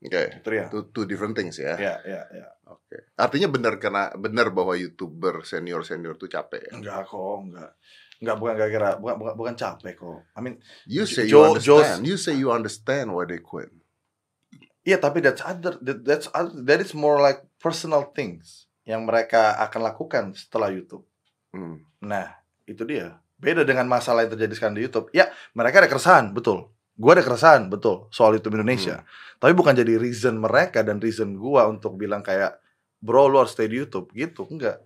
Oke. 0.03 0.23
Itu 0.41 0.49
dia. 0.51 0.65
Two, 0.67 0.89
two 0.91 1.05
different 1.07 1.37
things 1.37 1.55
ya. 1.57 1.77
Ya, 1.77 1.95
ya, 2.03 2.21
ya. 2.29 2.47
Oke. 2.67 3.13
Artinya 3.15 3.47
benar 3.47 3.79
karena 3.79 4.11
benar 4.13 4.51
bahwa 4.51 4.75
youtuber 4.75 5.41
senior 5.47 5.87
senior 5.87 6.19
tuh 6.19 6.27
capek. 6.27 6.67
Ya? 6.67 6.71
Enggak 6.75 7.07
kok, 7.07 7.37
enggak. 7.47 7.71
Enggak 8.17 8.35
bukan 8.41 8.53
gara-gara 8.57 8.89
bukan, 8.97 9.15
bukan 9.21 9.33
bukan 9.37 9.55
capek 9.55 9.93
kok. 9.95 10.19
I 10.33 10.39
mean, 10.41 10.55
You 10.89 11.05
say 11.05 11.29
you 11.29 11.39
understand. 11.39 12.01
You 12.03 12.17
say 12.17 12.33
you 12.35 12.49
understand 12.49 13.13
why 13.13 13.29
they 13.29 13.39
quit. 13.39 13.71
Iya 14.87 14.95
tapi 14.95 15.19
that's 15.19 15.43
other 15.43 15.75
that, 15.83 15.99
that's 16.07 16.31
other, 16.31 16.55
that 16.63 16.79
is 16.79 16.95
more 16.95 17.19
like 17.19 17.43
personal 17.59 18.07
things 18.15 18.71
yang 18.87 19.03
mereka 19.03 19.59
akan 19.67 19.81
lakukan 19.83 20.23
setelah 20.31 20.71
YouTube. 20.71 21.03
Hmm. 21.51 21.83
Nah, 21.99 22.39
itu 22.63 22.87
dia. 22.87 23.19
Beda 23.35 23.67
dengan 23.67 23.85
masalah 23.91 24.23
yang 24.23 24.31
terjadi 24.33 24.53
sekarang 24.55 24.79
di 24.79 24.87
YouTube. 24.87 25.11
Ya, 25.11 25.27
mereka 25.51 25.83
ada 25.83 25.91
keresahan, 25.91 26.31
betul. 26.31 26.71
Gua 26.95 27.13
ada 27.13 27.21
keresahan, 27.21 27.67
betul, 27.67 28.07
soal 28.09 28.39
YouTube 28.39 28.55
Indonesia. 28.57 29.03
Tapi 29.37 29.53
bukan 29.53 29.75
jadi 29.75 29.99
reason 29.99 30.39
mereka 30.39 30.81
dan 30.81 30.97
reason 31.03 31.35
gua 31.35 31.67
untuk 31.67 31.99
bilang 31.99 32.23
kayak 32.23 32.57
bro 33.03 33.29
lu 33.29 33.37
harus 33.37 33.53
stay 33.53 33.69
di 33.69 33.77
YouTube 33.77 34.09
gitu. 34.15 34.47
Enggak. 34.49 34.81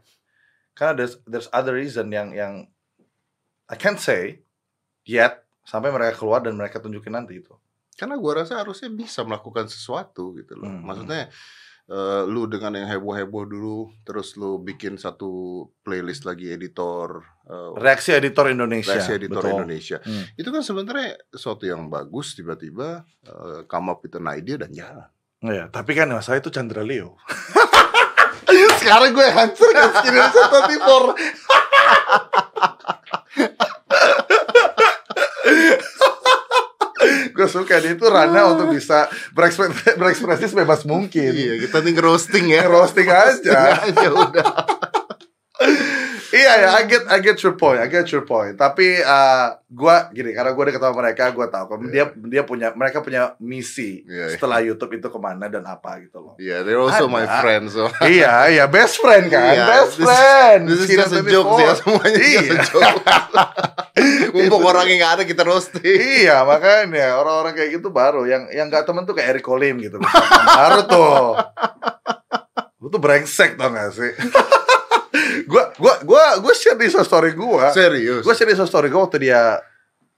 Karena 0.76 0.98
there's 0.98 1.16
there's 1.30 1.48
other 1.56 1.78
reason 1.78 2.12
yang 2.12 2.36
yang 2.36 2.68
I 3.72 3.80
can't 3.80 4.02
say 4.02 4.44
yet 5.08 5.48
sampai 5.64 5.94
mereka 5.94 6.20
keluar 6.20 6.44
dan 6.44 6.60
mereka 6.60 6.84
tunjukin 6.84 7.16
nanti 7.16 7.40
itu. 7.40 7.56
Karena 8.02 8.18
gua 8.18 8.42
rasa 8.42 8.58
harusnya 8.58 8.90
bisa 8.90 9.22
melakukan 9.22 9.70
sesuatu 9.70 10.34
gitu 10.34 10.58
loh. 10.58 10.74
Hmm. 10.74 10.82
Maksudnya 10.82 11.30
eh, 11.86 12.24
lu 12.26 12.50
dengan 12.50 12.82
yang 12.82 12.90
heboh-heboh 12.90 13.46
dulu, 13.46 13.94
terus 14.02 14.34
lu 14.42 14.58
bikin 14.58 14.98
satu 14.98 15.70
playlist 15.86 16.26
lagi 16.26 16.50
editor, 16.50 17.22
eh, 17.46 17.78
Reaksi 17.78 18.18
editor 18.18 18.50
Indonesia. 18.50 18.98
reaksi 18.98 19.14
editor 19.22 19.46
betul. 19.46 19.54
Indonesia. 19.54 20.02
Hmm. 20.02 20.26
Itu 20.34 20.50
kan 20.50 20.66
sebenarnya 20.66 21.22
sesuatu 21.30 21.70
yang 21.70 21.94
bagus 21.94 22.34
tiba-tiba 22.34 23.06
eh, 23.22 23.70
come 23.70 23.94
up 23.94 24.02
with 24.02 24.18
an 24.18 24.26
idea 24.34 24.58
dan 24.66 24.74
jalan. 24.74 25.06
Iya, 25.46 25.70
tapi 25.70 25.94
kan 25.94 26.10
masalah 26.10 26.42
itu 26.42 26.50
Chandra 26.50 26.82
Leo. 26.82 27.22
Sekarang 28.82 29.14
gue 29.14 29.28
hancur 29.30 29.70
skin 29.70 30.10
Indonesia 30.10 30.42
24. 30.50 31.62
Gue 37.42 37.50
suka 37.50 37.82
dia 37.82 37.98
itu 37.98 38.06
Rana 38.06 38.54
untuk 38.54 38.70
bisa 38.70 39.10
berekspresi, 39.34 39.98
berekspresi 39.98 40.46
sebebas 40.54 40.86
mungkin. 40.86 41.34
Iya, 41.34 41.58
kita 41.66 41.82
nih 41.82 41.98
roasting 41.98 42.54
ya. 42.54 42.70
Roasting 42.70 43.10
aja. 43.10 43.82
aja 43.82 44.08
udah. 44.14 44.81
Iya 46.42 46.54
ya, 46.58 46.70
I 46.74 46.84
get 46.84 47.04
I 47.06 47.18
get 47.20 47.38
your 47.40 47.54
point, 47.54 47.78
I 47.78 47.86
get 47.86 48.10
your 48.10 48.24
point. 48.24 48.56
Tapi 48.56 48.98
uh, 48.98 49.54
gua 49.68 50.10
gini, 50.10 50.34
karena 50.34 50.52
gua 50.52 50.66
udah 50.66 50.74
ketemu 50.74 50.96
mereka, 50.98 51.24
gua 51.30 51.46
tahu 51.46 51.66
kan 51.68 51.80
dia 51.86 52.06
dia 52.18 52.42
punya 52.42 52.74
mereka 52.74 53.00
punya 53.00 53.38
misi 53.38 54.02
Iya, 54.04 54.26
iya. 54.26 54.34
setelah 54.34 54.58
YouTube 54.60 54.90
itu 54.92 55.06
ke 55.06 55.20
mana 55.20 55.46
dan 55.46 55.62
apa 55.64 56.02
gitu 56.02 56.18
loh. 56.18 56.34
Iya, 56.36 56.66
they're 56.66 56.82
also 56.82 57.06
my 57.06 57.22
Ada. 57.24 57.38
friends. 57.40 57.72
So. 57.72 57.86
iya, 58.04 58.50
iya, 58.50 58.66
best 58.66 58.98
friend 58.98 59.30
kan, 59.30 59.54
Iya, 59.54 59.66
best 59.70 59.94
this- 59.94 60.04
friend. 60.04 60.62
This 60.66 60.80
is 60.82 60.90
just 60.92 61.14
a 61.14 61.22
24. 61.22 61.30
joke 61.30 61.50
sih 61.54 61.64
ya, 61.64 61.74
semuanya 61.78 62.18
Iya. 62.18 62.42
Mumpung 64.32 64.64
orang 64.64 64.88
yang 64.88 65.00
gak 65.00 65.14
ada 65.14 65.24
kita 65.24 65.44
roasting. 65.44 65.84
iya, 66.24 66.42
makanya 66.42 67.20
orang-orang 67.20 67.54
kayak 67.54 67.70
gitu 67.76 67.92
baru 67.92 68.24
yang 68.24 68.50
yang 68.50 68.66
gak 68.66 68.84
temen 68.84 69.04
tuh 69.04 69.14
kayak 69.14 69.38
Eric 69.38 69.46
Colim 69.46 69.78
gitu. 69.78 70.00
baru 70.48 70.80
tuh. 70.84 71.38
Lu 72.80 72.90
tuh 72.90 72.98
brengsek 72.98 73.56
tau 73.56 73.70
gak 73.70 73.94
sih? 73.94 74.12
Gua 75.82 75.94
gua 76.06 76.24
gua 76.38 76.46
gua 76.46 76.54
share 76.54 76.78
di 76.78 76.88
story 76.88 77.34
gua. 77.34 77.74
Serius. 77.74 78.22
Gue 78.22 78.34
share 78.38 78.48
di 78.48 78.56
story 78.56 78.88
gue 78.88 79.02
waktu 79.02 79.18
dia 79.18 79.58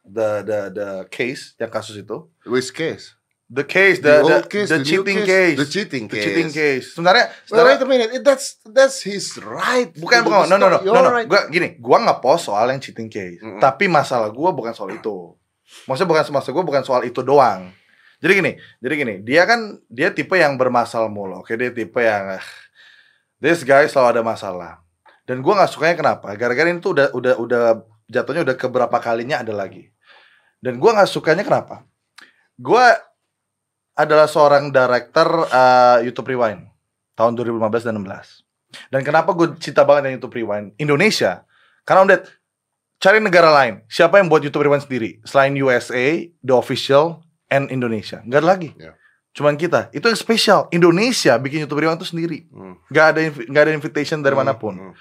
the 0.03 0.43
the 0.43 0.59
the 0.69 0.89
case 1.07 1.55
yang 1.55 1.71
kasus 1.71 1.95
itu. 1.95 2.27
Which 2.43 2.75
case? 2.75 3.15
The 3.53 3.67
case, 3.69 4.01
The, 4.01 4.25
the 4.25 4.25
the, 4.25 4.39
case, 4.49 4.69
the, 4.73 4.81
the 4.81 4.87
cheating 4.87 5.19
case, 5.29 5.57
The 5.61 5.67
cheating 5.69 6.05
the 6.09 6.15
case. 6.17 6.25
cheating 6.25 6.49
case. 6.49 6.85
Sebenarnya, 6.97 7.29
sebenarnya 7.45 7.69
wait 7.69 7.85
a 7.85 7.87
minute. 7.87 8.09
It- 8.17 8.25
That's 8.25 8.57
that's 8.65 9.05
his 9.05 9.37
right. 9.37 9.93
bukan 9.93 10.25
bukan 10.25 10.49
no 10.49 10.57
no 10.57 10.73
no 10.73 10.79
no, 10.81 10.89
no. 10.89 11.11
Right. 11.13 11.29
Gua 11.29 11.45
gini, 11.53 11.77
gua 11.77 12.01
nggak 12.01 12.17
post 12.17 12.49
soal 12.49 12.73
yang 12.73 12.81
cheating 12.81 13.13
case. 13.13 13.37
Mm-mm. 13.45 13.61
Tapi 13.61 13.85
masalah 13.85 14.33
gua 14.33 14.49
bukan 14.57 14.73
soal 14.73 14.97
itu. 14.97 15.37
Maksudnya 15.85 16.09
bukan 16.09 16.23
maksud 16.33 16.49
gua 16.49 16.65
bukan 16.65 16.81
soal 16.81 17.05
itu 17.05 17.21
doang. 17.21 17.69
Jadi 18.23 18.31
gini, 18.39 18.51
jadi 18.79 18.93
gini, 18.95 19.15
dia 19.21 19.43
kan 19.45 19.77
dia 19.85 20.09
tipe 20.09 20.33
yang 20.33 20.55
bermasalah 20.57 21.11
mulu. 21.11 21.43
Oke, 21.43 21.53
dia 21.53 21.69
tipe 21.69 21.99
yang 22.01 22.39
this 23.37 23.61
guy 23.61 23.85
selalu 23.85 24.17
ada 24.17 24.21
masalah. 24.25 24.71
Dan 25.23 25.39
gua 25.39 25.63
nggak 25.63 25.71
sukanya 25.71 25.95
kenapa? 25.95 26.35
Gara-gara 26.35 26.67
ini 26.67 26.83
tuh 26.83 26.95
udah 26.95 27.07
udah 27.15 27.33
udah 27.39 27.61
jatuhnya 28.11 28.43
udah 28.43 28.55
keberapa 28.59 28.97
kalinya 28.99 29.39
ada 29.39 29.55
lagi. 29.55 29.87
Dan 30.59 30.79
gua 30.79 30.99
nggak 30.99 31.11
sukanya 31.11 31.43
kenapa? 31.47 31.87
Gua 32.59 32.91
adalah 33.93 34.25
seorang 34.25 34.73
director 34.73 35.47
uh, 35.47 36.01
YouTube 36.01 36.33
Rewind 36.33 36.65
tahun 37.13 37.37
2015 37.37 37.87
dan 37.87 37.95
16. 38.01 38.43
Dan 38.89 39.01
kenapa 39.05 39.37
gue 39.37 39.53
cinta 39.61 39.85
banget 39.85 40.09
dengan 40.09 40.15
YouTube 40.17 40.33
Rewind 40.33 40.73
Indonesia? 40.81 41.45
Karena 41.85 42.01
om 42.01 42.09
Ded, 42.09 42.25
cari 42.97 43.21
negara 43.21 43.53
lain. 43.53 43.85
Siapa 43.85 44.17
yang 44.17 44.33
buat 44.33 44.41
YouTube 44.41 44.65
Rewind 44.65 44.89
sendiri? 44.89 45.21
Selain 45.21 45.53
USA, 45.61 46.25
The 46.41 46.55
Official, 46.57 47.21
and 47.53 47.69
Indonesia. 47.69 48.25
Nggak 48.25 48.39
ada 48.41 48.49
lagi. 48.49 48.69
Ya. 48.73 48.97
Cuman 49.33 49.57
kita. 49.57 49.89
Itu 49.89 50.05
yang 50.05 50.15
spesial. 50.15 50.69
Indonesia 50.69 51.33
bikin 51.35 51.65
YouTube 51.65 51.81
Rewind 51.81 51.97
itu 51.97 52.07
sendiri. 52.07 52.45
Hmm. 52.49 52.77
Ada 52.87 53.19
nggak 53.43 53.63
ada 53.65 53.73
invitation 53.73 54.21
dari 54.21 54.33
Hmm, 54.33 54.45
mana 54.45 54.53
pun. 54.53 54.73
hmm. 54.77 54.93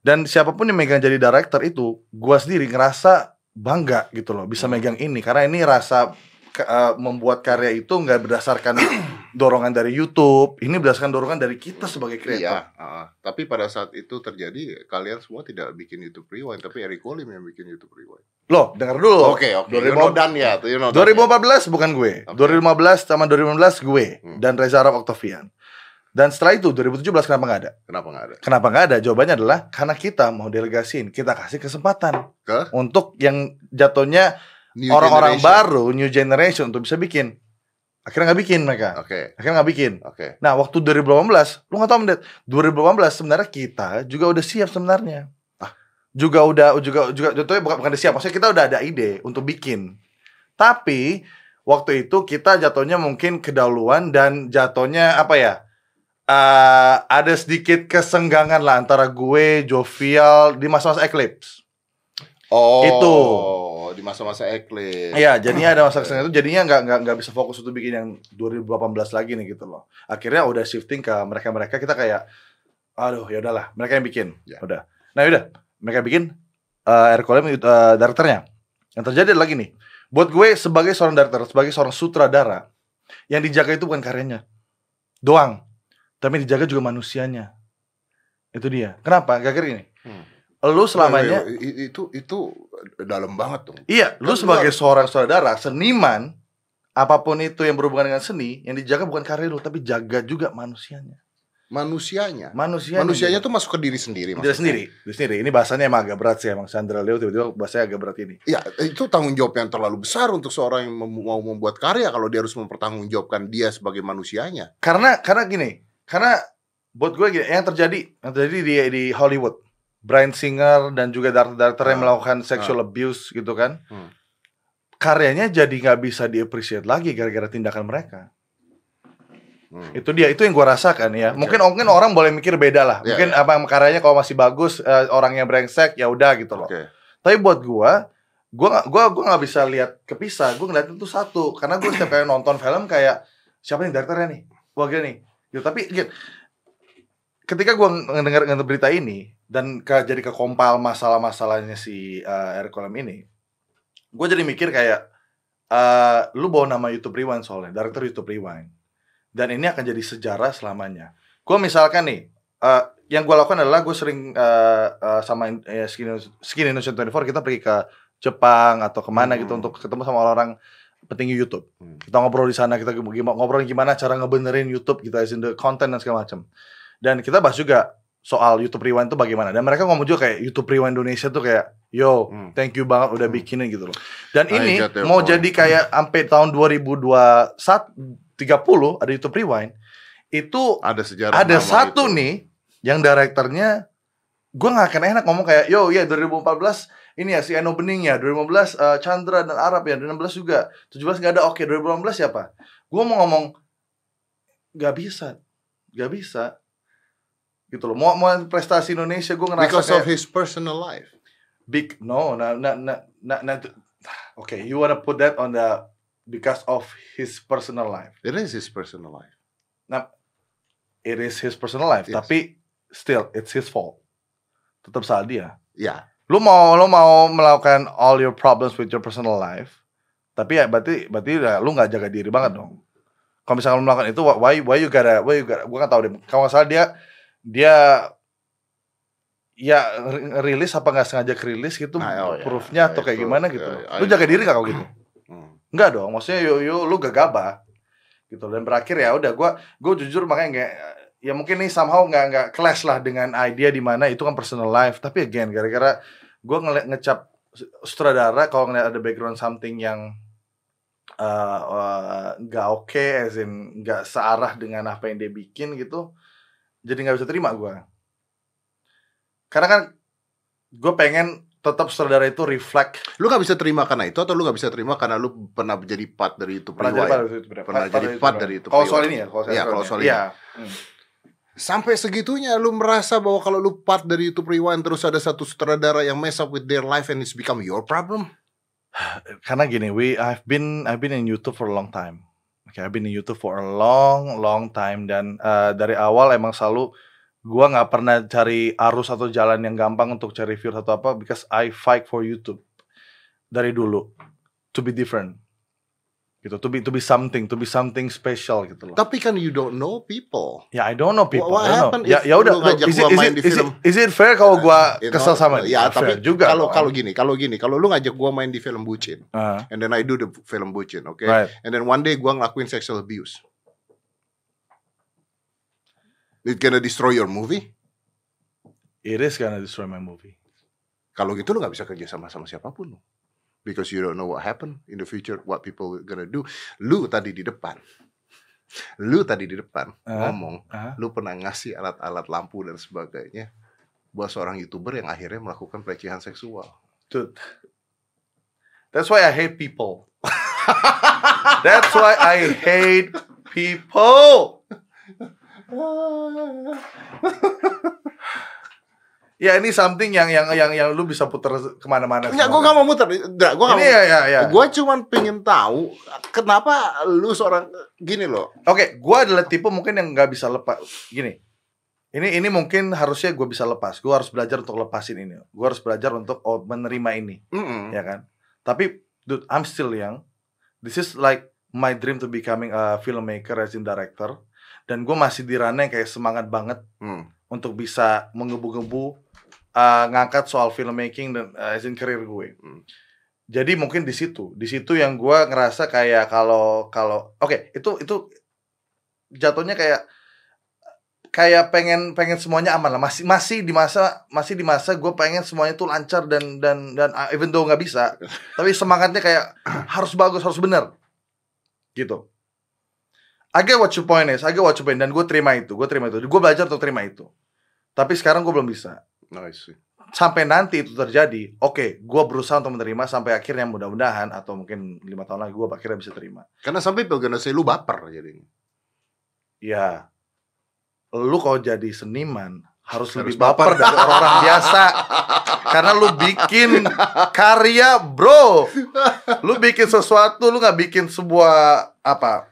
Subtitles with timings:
[0.00, 4.64] Dan siapa pun yang megang jadi director itu, gua sendiri ngerasa bangga gitu loh bisa
[4.64, 4.72] Hmm.
[4.72, 6.14] megang ini karena ini rasa
[6.54, 8.76] eh, membuat karya itu nggak berdasarkan
[9.40, 12.44] dorongan dari YouTube, ini berdasarkan dorongan dari kita sebagai kreator.
[12.44, 13.08] Iya, ah.
[13.24, 17.40] tapi pada saat itu terjadi kalian semua tidak bikin YouTube Rewind, tapi Eric Colim yang
[17.40, 18.24] bikin YouTube Rewind.
[18.52, 19.32] Loh, dengar dulu.
[19.32, 19.72] Oke, oke.
[19.72, 22.12] 2015 You know done ya, you know done 2014 bukan gue.
[22.28, 22.36] Oke.
[22.36, 24.38] 2015 sama 2015 gue Hmm.
[24.42, 25.48] dan Reza Arab Octavian.
[26.12, 27.70] Dan setelah itu 2017 kenapa nggak ada?
[27.72, 27.80] ya?
[27.88, 28.34] Kenapa nggak ada?
[28.44, 28.96] Kenapa nggak ada?
[29.00, 32.68] Jawabannya adalah karena kita mau delegasiin, kita kasih kesempatan Ke?
[32.76, 34.36] untuk yang jatuhnya
[34.92, 37.36] orang-orang baru, new generation untuk bisa bikin.
[38.02, 38.98] Akhirnya nggak bikin mereka.
[38.98, 39.38] Oke.
[39.38, 39.92] Akhirnya nggak bikin.
[40.02, 40.26] Oke.
[40.42, 42.20] Nah, waktu 2018, lu nggak tahu mendet.
[42.50, 45.30] 2018 sebenarnya kita juga udah siap sebenarnya.
[45.62, 45.70] Ah.
[46.10, 49.46] Juga udah juga juga contohnya bukan bukan udah siap, maksudnya kita udah ada ide untuk
[49.46, 49.94] bikin.
[50.58, 51.22] Tapi
[51.62, 55.54] waktu itu kita jatuhnya mungkin kedahuluan dan jatuhnya apa ya?
[56.26, 61.61] eh, ada sedikit kesenggangan lah antara gue, Jovial di masa-masa Eclipse.
[62.52, 62.84] Oh.
[62.84, 63.16] Itu.
[63.92, 65.12] di masa-masa Eclipse.
[65.12, 68.08] Iya, jadinya ada masa kesenggangan itu jadinya nggak nggak nggak bisa fokus untuk bikin yang
[68.32, 69.84] 2018 lagi nih gitu loh.
[70.08, 72.24] Akhirnya udah shifting ke mereka-mereka kita kayak
[72.96, 74.26] aduh ya udahlah, mereka yang bikin.
[74.48, 74.64] Ya.
[74.64, 74.88] Udah.
[75.12, 75.52] Nah, udah.
[75.84, 76.32] Mereka bikin
[76.88, 77.52] eh Eric Colem uh,
[78.00, 78.48] directornya.
[78.96, 79.66] Yang terjadi adalah gini.
[80.08, 82.68] Buat gue sebagai seorang director, sebagai seorang sutradara,
[83.28, 84.44] yang dijaga itu bukan karyanya
[85.24, 85.64] doang,
[86.20, 87.54] tapi dijaga juga manusianya.
[88.52, 89.00] Itu dia.
[89.00, 89.40] Kenapa?
[89.40, 89.84] Gak kira gini.
[90.04, 90.24] Hmm.
[90.62, 92.54] Lu selamanya I- i- itu itu
[93.02, 93.78] dalam banget dong.
[93.84, 96.38] Iya, lu Kan sebagai lu- seorang saudara, seniman,
[96.94, 100.54] apa pun itu yang berhubungan dengan seni, yang dijaga bukan karya lu, tapi jaga juga
[100.54, 101.18] manusianya.
[101.72, 102.52] Manusianya.
[102.52, 103.00] Manusianya.
[103.00, 105.34] Manusianya tuh masuk ke diri sendiri Diri sendiri, diri sendiri.
[105.40, 108.34] Ini bahasanya emang agak berat sih emang Sandra Leo tiba-tiba bahasanya agak berat ini.
[108.44, 112.28] Ya, itu tanggung jawab yang terlalu besar untuk seorang yang mem- mau membuat karya kalau
[112.28, 114.76] dia harus mempertanggungjawabkan dia sebagai manusianya.
[114.84, 115.70] Karena karena gini,
[116.04, 116.44] karena
[116.92, 119.56] buat gue gini, yang terjadi yang terjadi di di Hollywood,
[120.02, 124.10] Brian Singer dan juga director-director yang Ah, melakukan sexual abuse gitu kan, Hmm.
[124.98, 128.34] karyanya jadi nggak bisa diapresiasi lagi gara-gara tindakan mereka.
[129.72, 129.88] Hmm.
[129.96, 131.32] Itu dia, itu yang gua rasakan ya.
[131.32, 131.38] Oke.
[131.40, 132.98] Mungkin mungkin orang boleh mikir beda lah.
[133.00, 133.40] Iya, Mungkin iya.
[133.40, 136.68] apa karyanya kalau masih bagus, eh, orangnya brengsek ya udah gitu loh.
[136.68, 136.92] Oke.
[137.24, 138.10] Tapi buat gua
[138.52, 140.60] nggak gua gua nggak bisa lihat kepisah.
[140.60, 141.56] Gua ngeliat itu satu.
[141.56, 143.24] Karena gua setiap kali nonton film kayak
[143.64, 144.40] siapa nih direkturnya nih?
[144.76, 145.16] Wah gini nih.
[145.56, 145.62] Gitu.
[145.64, 146.08] Tapi gitu,
[147.48, 152.72] ketika gua ngedengar ngedengar berita ini dan ke, jadi ke compile masalah-masalahnya si eh, Eric
[152.72, 153.20] Colem ini,
[154.08, 155.12] gua jadi mikir kayak
[155.68, 158.72] eh lu bawa nama YouTube Rewind soalnya, director YouTube Rewind.
[159.32, 161.12] Dan ini akan jadi sejarah selamanya.
[161.44, 162.32] Gua misalkan nih,
[162.64, 162.82] eh,
[163.12, 167.40] yang gue lakukan adalah gue sering eh, eh, sama eh, Skin, Skin Indonesia 24 kita
[167.44, 167.76] pergi ke
[168.24, 169.60] Jepang atau ke mana gitu Hmm.
[169.60, 170.56] untuk ketemu sama orang-orang
[171.04, 171.68] petinggi YouTube.
[171.76, 172.00] Hmm.
[172.00, 175.92] Kita ngobrol di sana, kita ngobrolin gimana cara ngebenerin YouTube gitu, as in the content
[175.92, 176.48] dan segala macam.
[177.02, 179.50] Dan kita bahas juga soal YouTube Rewind itu bagaimana.
[179.50, 182.54] Dan mereka ngomong juga kayak YouTube Rewind Indonesia tuh kayak, yo, Hmm.
[182.54, 183.34] thank you banget udah Hmm.
[183.34, 183.96] bikinin gitu loh.
[184.30, 185.28] Dan I ini mau point.
[185.28, 187.58] jadi kayak sampai tahun 2021
[188.38, 189.74] 30 ada YouTube Rewind.
[190.28, 191.34] Itu Ada sejarah.
[191.36, 192.14] ada satu itu.
[192.14, 192.32] nih
[192.80, 193.86] yang direkturnya
[194.50, 198.16] gue nggak akan enak ngomong kayak yo ya 2014 ini ya si Eno Bening ya
[198.16, 200.58] 2015 eh, Chandra dan Arab ya 2016 juga
[200.88, 202.52] 17 nggak ada oke 2018 siapa
[202.86, 203.52] gue mau ngomong
[204.72, 205.40] nggak bisa
[205.92, 206.56] nggak bisa
[207.72, 207.96] gitu loh.
[207.96, 211.08] Mau mau prestasi Indonesia gue ngerasa Because kayak of his personal life.
[211.62, 213.56] big no nah nah nah nah, nah
[214.34, 215.86] oke you wanna put that on the
[216.26, 216.84] because of
[217.16, 218.12] his personal life.
[218.20, 219.32] It is his personal life.
[221.02, 222.14] it is his personal life Yes.
[222.14, 222.58] tapi
[222.94, 223.98] still it's his fault.
[224.86, 225.58] Tetap salah dia.
[225.74, 229.82] Ya, lu mau lu mau melakukan all your problems with your personal life
[230.32, 232.80] tapi ya berarti berarti ya, lu nggak jaga diri banget dong.
[233.44, 236.00] Kalau misalnya lu melakukan itu why why you gotta why you gotta gua nggak tahu
[236.06, 236.10] deh.
[236.30, 236.84] Kalau nggak salah dia
[237.42, 237.74] dia
[239.52, 239.78] ya
[240.08, 242.42] ri- rilis apa nggak sengaja rilis gitu Nah, oh ya.
[242.42, 244.84] proofnya atau Ya, kayak itu, gimana ya, gitu ya, lu jaga diri nggak kalau gitu?
[245.28, 245.50] Hmm.
[245.72, 247.60] Enggak dong, maksudnya yo yo lu gegabah
[248.32, 248.44] gitu.
[248.48, 250.70] Dan berakhir ya udah gua gua jujur makanya nggak
[251.22, 254.72] ya mungkin nih somehow nggak nggak clash lah dengan idea di mana itu kan personal
[254.72, 254.98] life.
[254.98, 256.00] Tapi again gara-gara
[256.40, 257.28] gua ngeliat ngecap
[257.84, 260.16] sutradara kalau ngeliat ada background something yang
[261.20, 266.16] eh, eh, nggak oke as in nggak searah dengan apa yang dia bikin gitu
[266.82, 267.86] jadi nggak bisa terima gua
[269.52, 269.80] karena kan
[270.72, 274.58] gue pengen tetap sutradara itu reflect Lu gak bisa terima karena itu atau lu gak
[274.58, 277.86] bisa terima karena lu pernah menjadi part dari itu pernah jadi part dari itu Pernah
[277.86, 280.10] jadi part dari itu Kalau soal ini ya, kalau Iya, kalau soal ini.
[280.10, 280.34] Iya.
[280.58, 280.72] Hmm.
[281.52, 286.00] Sampai segitunya lu merasa bahwa kalau lu part dari YouTube Rewind terus ada satu sutradara
[286.00, 288.32] yang mess up with their life and it's become your problem?
[289.46, 292.24] Karena gini, we I've been I've been in YouTube for a long time.
[292.72, 296.56] Okay, I've been in YouTube for a long long time dan eh, dari awal emang
[296.56, 296.88] selalu
[297.44, 301.44] gua nggak pernah cari arus atau jalan yang gampang untuk cari views atau apa because
[301.52, 302.64] I fight for YouTube
[303.52, 304.08] dari dulu
[304.72, 305.41] to be different
[306.42, 309.54] gitu to be to be something to be something special gitu loh Tapi kan you
[309.54, 310.66] don't know people.
[310.74, 311.54] Ya I don't know people.
[311.54, 312.58] What happened Ya ya udah.
[312.82, 313.70] Is it, is, main it, di is, it, film?
[313.86, 315.94] is it fair kalau gua You kesel know, sama Ya, dia?
[315.94, 316.50] tapi fair juga.
[316.50, 316.74] kalau dong.
[316.74, 319.94] kalau gini, kalau gini, kalau lu ngajak gua main di film bucin, Ah, and then
[319.94, 321.30] I do the film bucin, okay?
[321.30, 321.46] right.
[321.62, 323.38] And then one day gua ngelakuin sexual abuse.
[326.42, 327.70] It gonna destroy your movie?
[329.02, 330.34] It is gonna destroy my movie.
[331.14, 332.94] Kalau gitu lu nggak bisa kerja sama sama siapa pun.
[332.94, 332.98] lu.
[333.62, 336.42] Because you don't know what happen in the future, what people gonna do.
[336.82, 337.78] Lu tadi di depan,
[339.02, 340.28] lu tadi di depan Ah.
[340.28, 340.94] ngomong, Ah.
[340.98, 343.50] lu pernah ngasih alat-alat lampu dan sebagainya
[344.12, 346.68] buat seorang youtuber yang akhirnya melakukan pelecehan seksual.
[347.08, 347.32] Dude.
[348.92, 350.12] That's why I hate people.
[351.64, 353.16] That's why I hate
[353.48, 354.68] people.
[359.42, 362.30] Ya ini something yang yang yang yang lu bisa putar ke mana-mana.
[362.30, 363.10] Enggak, gue gak mau muter.
[363.10, 363.90] Enggak, gue gak Ini mau.
[363.90, 364.40] ya ya ya.
[364.46, 365.90] Gue cuman pengen tahu
[366.30, 367.66] kenapa lu seorang
[367.98, 368.54] gini loh.
[368.70, 370.78] Oke, gua adalah tipe mungkin yang nggak bisa lepas.
[371.10, 371.42] Gini,
[372.14, 373.98] ini ini mungkin harusnya gue bisa lepas.
[373.98, 375.34] Gue harus belajar untuk lepasin ini.
[375.50, 377.90] Gue harus belajar untuk oh, menerima ini, Mm-mm.
[377.90, 378.30] ya kan?
[378.62, 380.22] Tapi, dude, I'm still young.
[380.78, 384.38] This is like my dream to becoming a filmmaker as in director.
[384.86, 387.26] Dan gue masih di ranah yang kayak semangat banget Hmm.
[387.52, 389.20] Untuk bisa mengebu-gebu
[389.76, 392.56] uh, ngangkat soal filmmaking dan uh, as in career gue.
[392.56, 392.80] Hmm.
[393.52, 398.32] Jadi mungkin di situ, di situ yang gue ngerasa kayak kalau kalau oke itu itu
[399.28, 400.08] jatuhnya kayak
[401.28, 403.00] kayak pengen pengen semuanya aman lah.
[403.02, 407.12] Masih masih di masa masih di masa gue pengen semuanya tuh lancar dan dan dan
[407.12, 408.16] uh, even though nggak bisa
[408.58, 409.52] tapi semangatnya kayak
[409.92, 410.96] harus bagus harus benar
[411.92, 412.32] gitu.
[413.52, 414.96] I get what your point is I get what your point.
[414.96, 416.24] Dan gue terima itu gue terima itu.
[416.24, 417.28] Gue belajar untuk terima itu
[417.92, 419.72] tapi sekarang gue belum bisa Nice.
[420.12, 425.24] sampai nanti itu terjadi, oke, gue berusaha untuk menerima sampai akhirnya mudah-mudahan atau mungkin lima
[425.24, 426.44] tahun lagi gue akhirnya bisa terima.
[426.60, 427.08] Karena sampai
[427.40, 428.44] say lu baper jadinya.
[429.56, 430.12] Ya,
[431.16, 434.82] lu kalau jadi seniman harus, Harus lebih baper dari orang-orang biasa,
[435.72, 436.70] karena lu bikin
[437.32, 438.68] karya, bro.
[439.40, 442.51] Lu bikin sesuatu, lu nggak bikin sebuah apa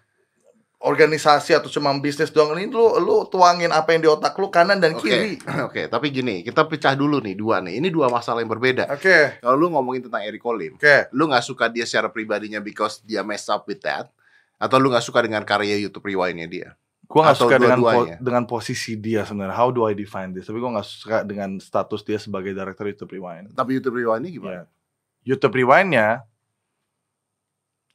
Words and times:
organisasi 0.81 1.53
atau 1.53 1.69
cuma 1.69 1.93
bisnis 2.01 2.33
doang 2.33 2.57
ini 2.57 2.73
lu 2.73 2.97
lu 3.05 3.29
tuangin 3.29 3.69
apa 3.69 3.93
yang 3.93 4.01
di 4.01 4.09
otak 4.09 4.33
lu 4.41 4.49
kanan 4.49 4.81
dan 4.81 4.97
Oke. 4.97 5.05
kiri. 5.05 5.33
Oke, 5.69 5.93
tapi 5.93 6.09
gini, 6.09 6.41
kita 6.41 6.65
pecah 6.65 6.97
dulu 6.97 7.21
nih 7.21 7.37
dua 7.37 7.61
nih. 7.61 7.77
Ini 7.85 7.93
dua 7.93 8.09
masalah 8.09 8.41
yang 8.41 8.49
berbeda. 8.49 8.89
Oke, 8.89 9.37
Kalau 9.45 9.57
lu 9.61 9.69
ngomongin 9.69 10.09
tentang 10.09 10.25
Eric 10.25 10.41
Colim, 10.41 10.81
oke. 10.81 11.13
lu 11.13 11.29
nggak 11.29 11.45
suka 11.45 11.69
dia 11.69 11.85
secara 11.85 12.09
pribadinya 12.09 12.65
because 12.65 13.05
dia 13.05 13.21
mess 13.21 13.45
up 13.53 13.69
with 13.69 13.85
that, 13.85 14.09
atau 14.57 14.81
lu 14.81 14.89
nggak 14.89 15.05
suka 15.05 15.21
dengan 15.21 15.45
karya 15.45 15.77
YouTube 15.77 16.09
Rewind-nya 16.09 16.49
dia? 16.49 16.69
Gue 17.11 17.27
gak 17.27 17.35
Atau 17.35 17.51
suka 17.51 17.59
dengan 17.59 17.83
po- 17.83 18.07
dengan 18.23 18.45
posisi 18.47 18.95
dia 18.95 19.27
sebenarnya. 19.27 19.51
How 19.59 19.75
do 19.75 19.83
I 19.83 19.99
define 19.99 20.31
this? 20.31 20.47
Tapi 20.47 20.63
gue 20.63 20.71
gak 20.71 20.87
suka 20.87 21.17
dengan 21.27 21.59
status 21.59 22.07
dia 22.07 22.23
sebagai 22.23 22.55
director 22.55 22.87
YouTube 22.87 23.11
Rewind. 23.11 23.51
Tapi 23.51 23.83
YouTube 23.83 23.99
Rewind-nya 23.99 24.31
gimana? 24.31 24.55
Ya. 24.55 24.65
YouTube 25.27 25.59
Rewind-nya, 25.59 26.23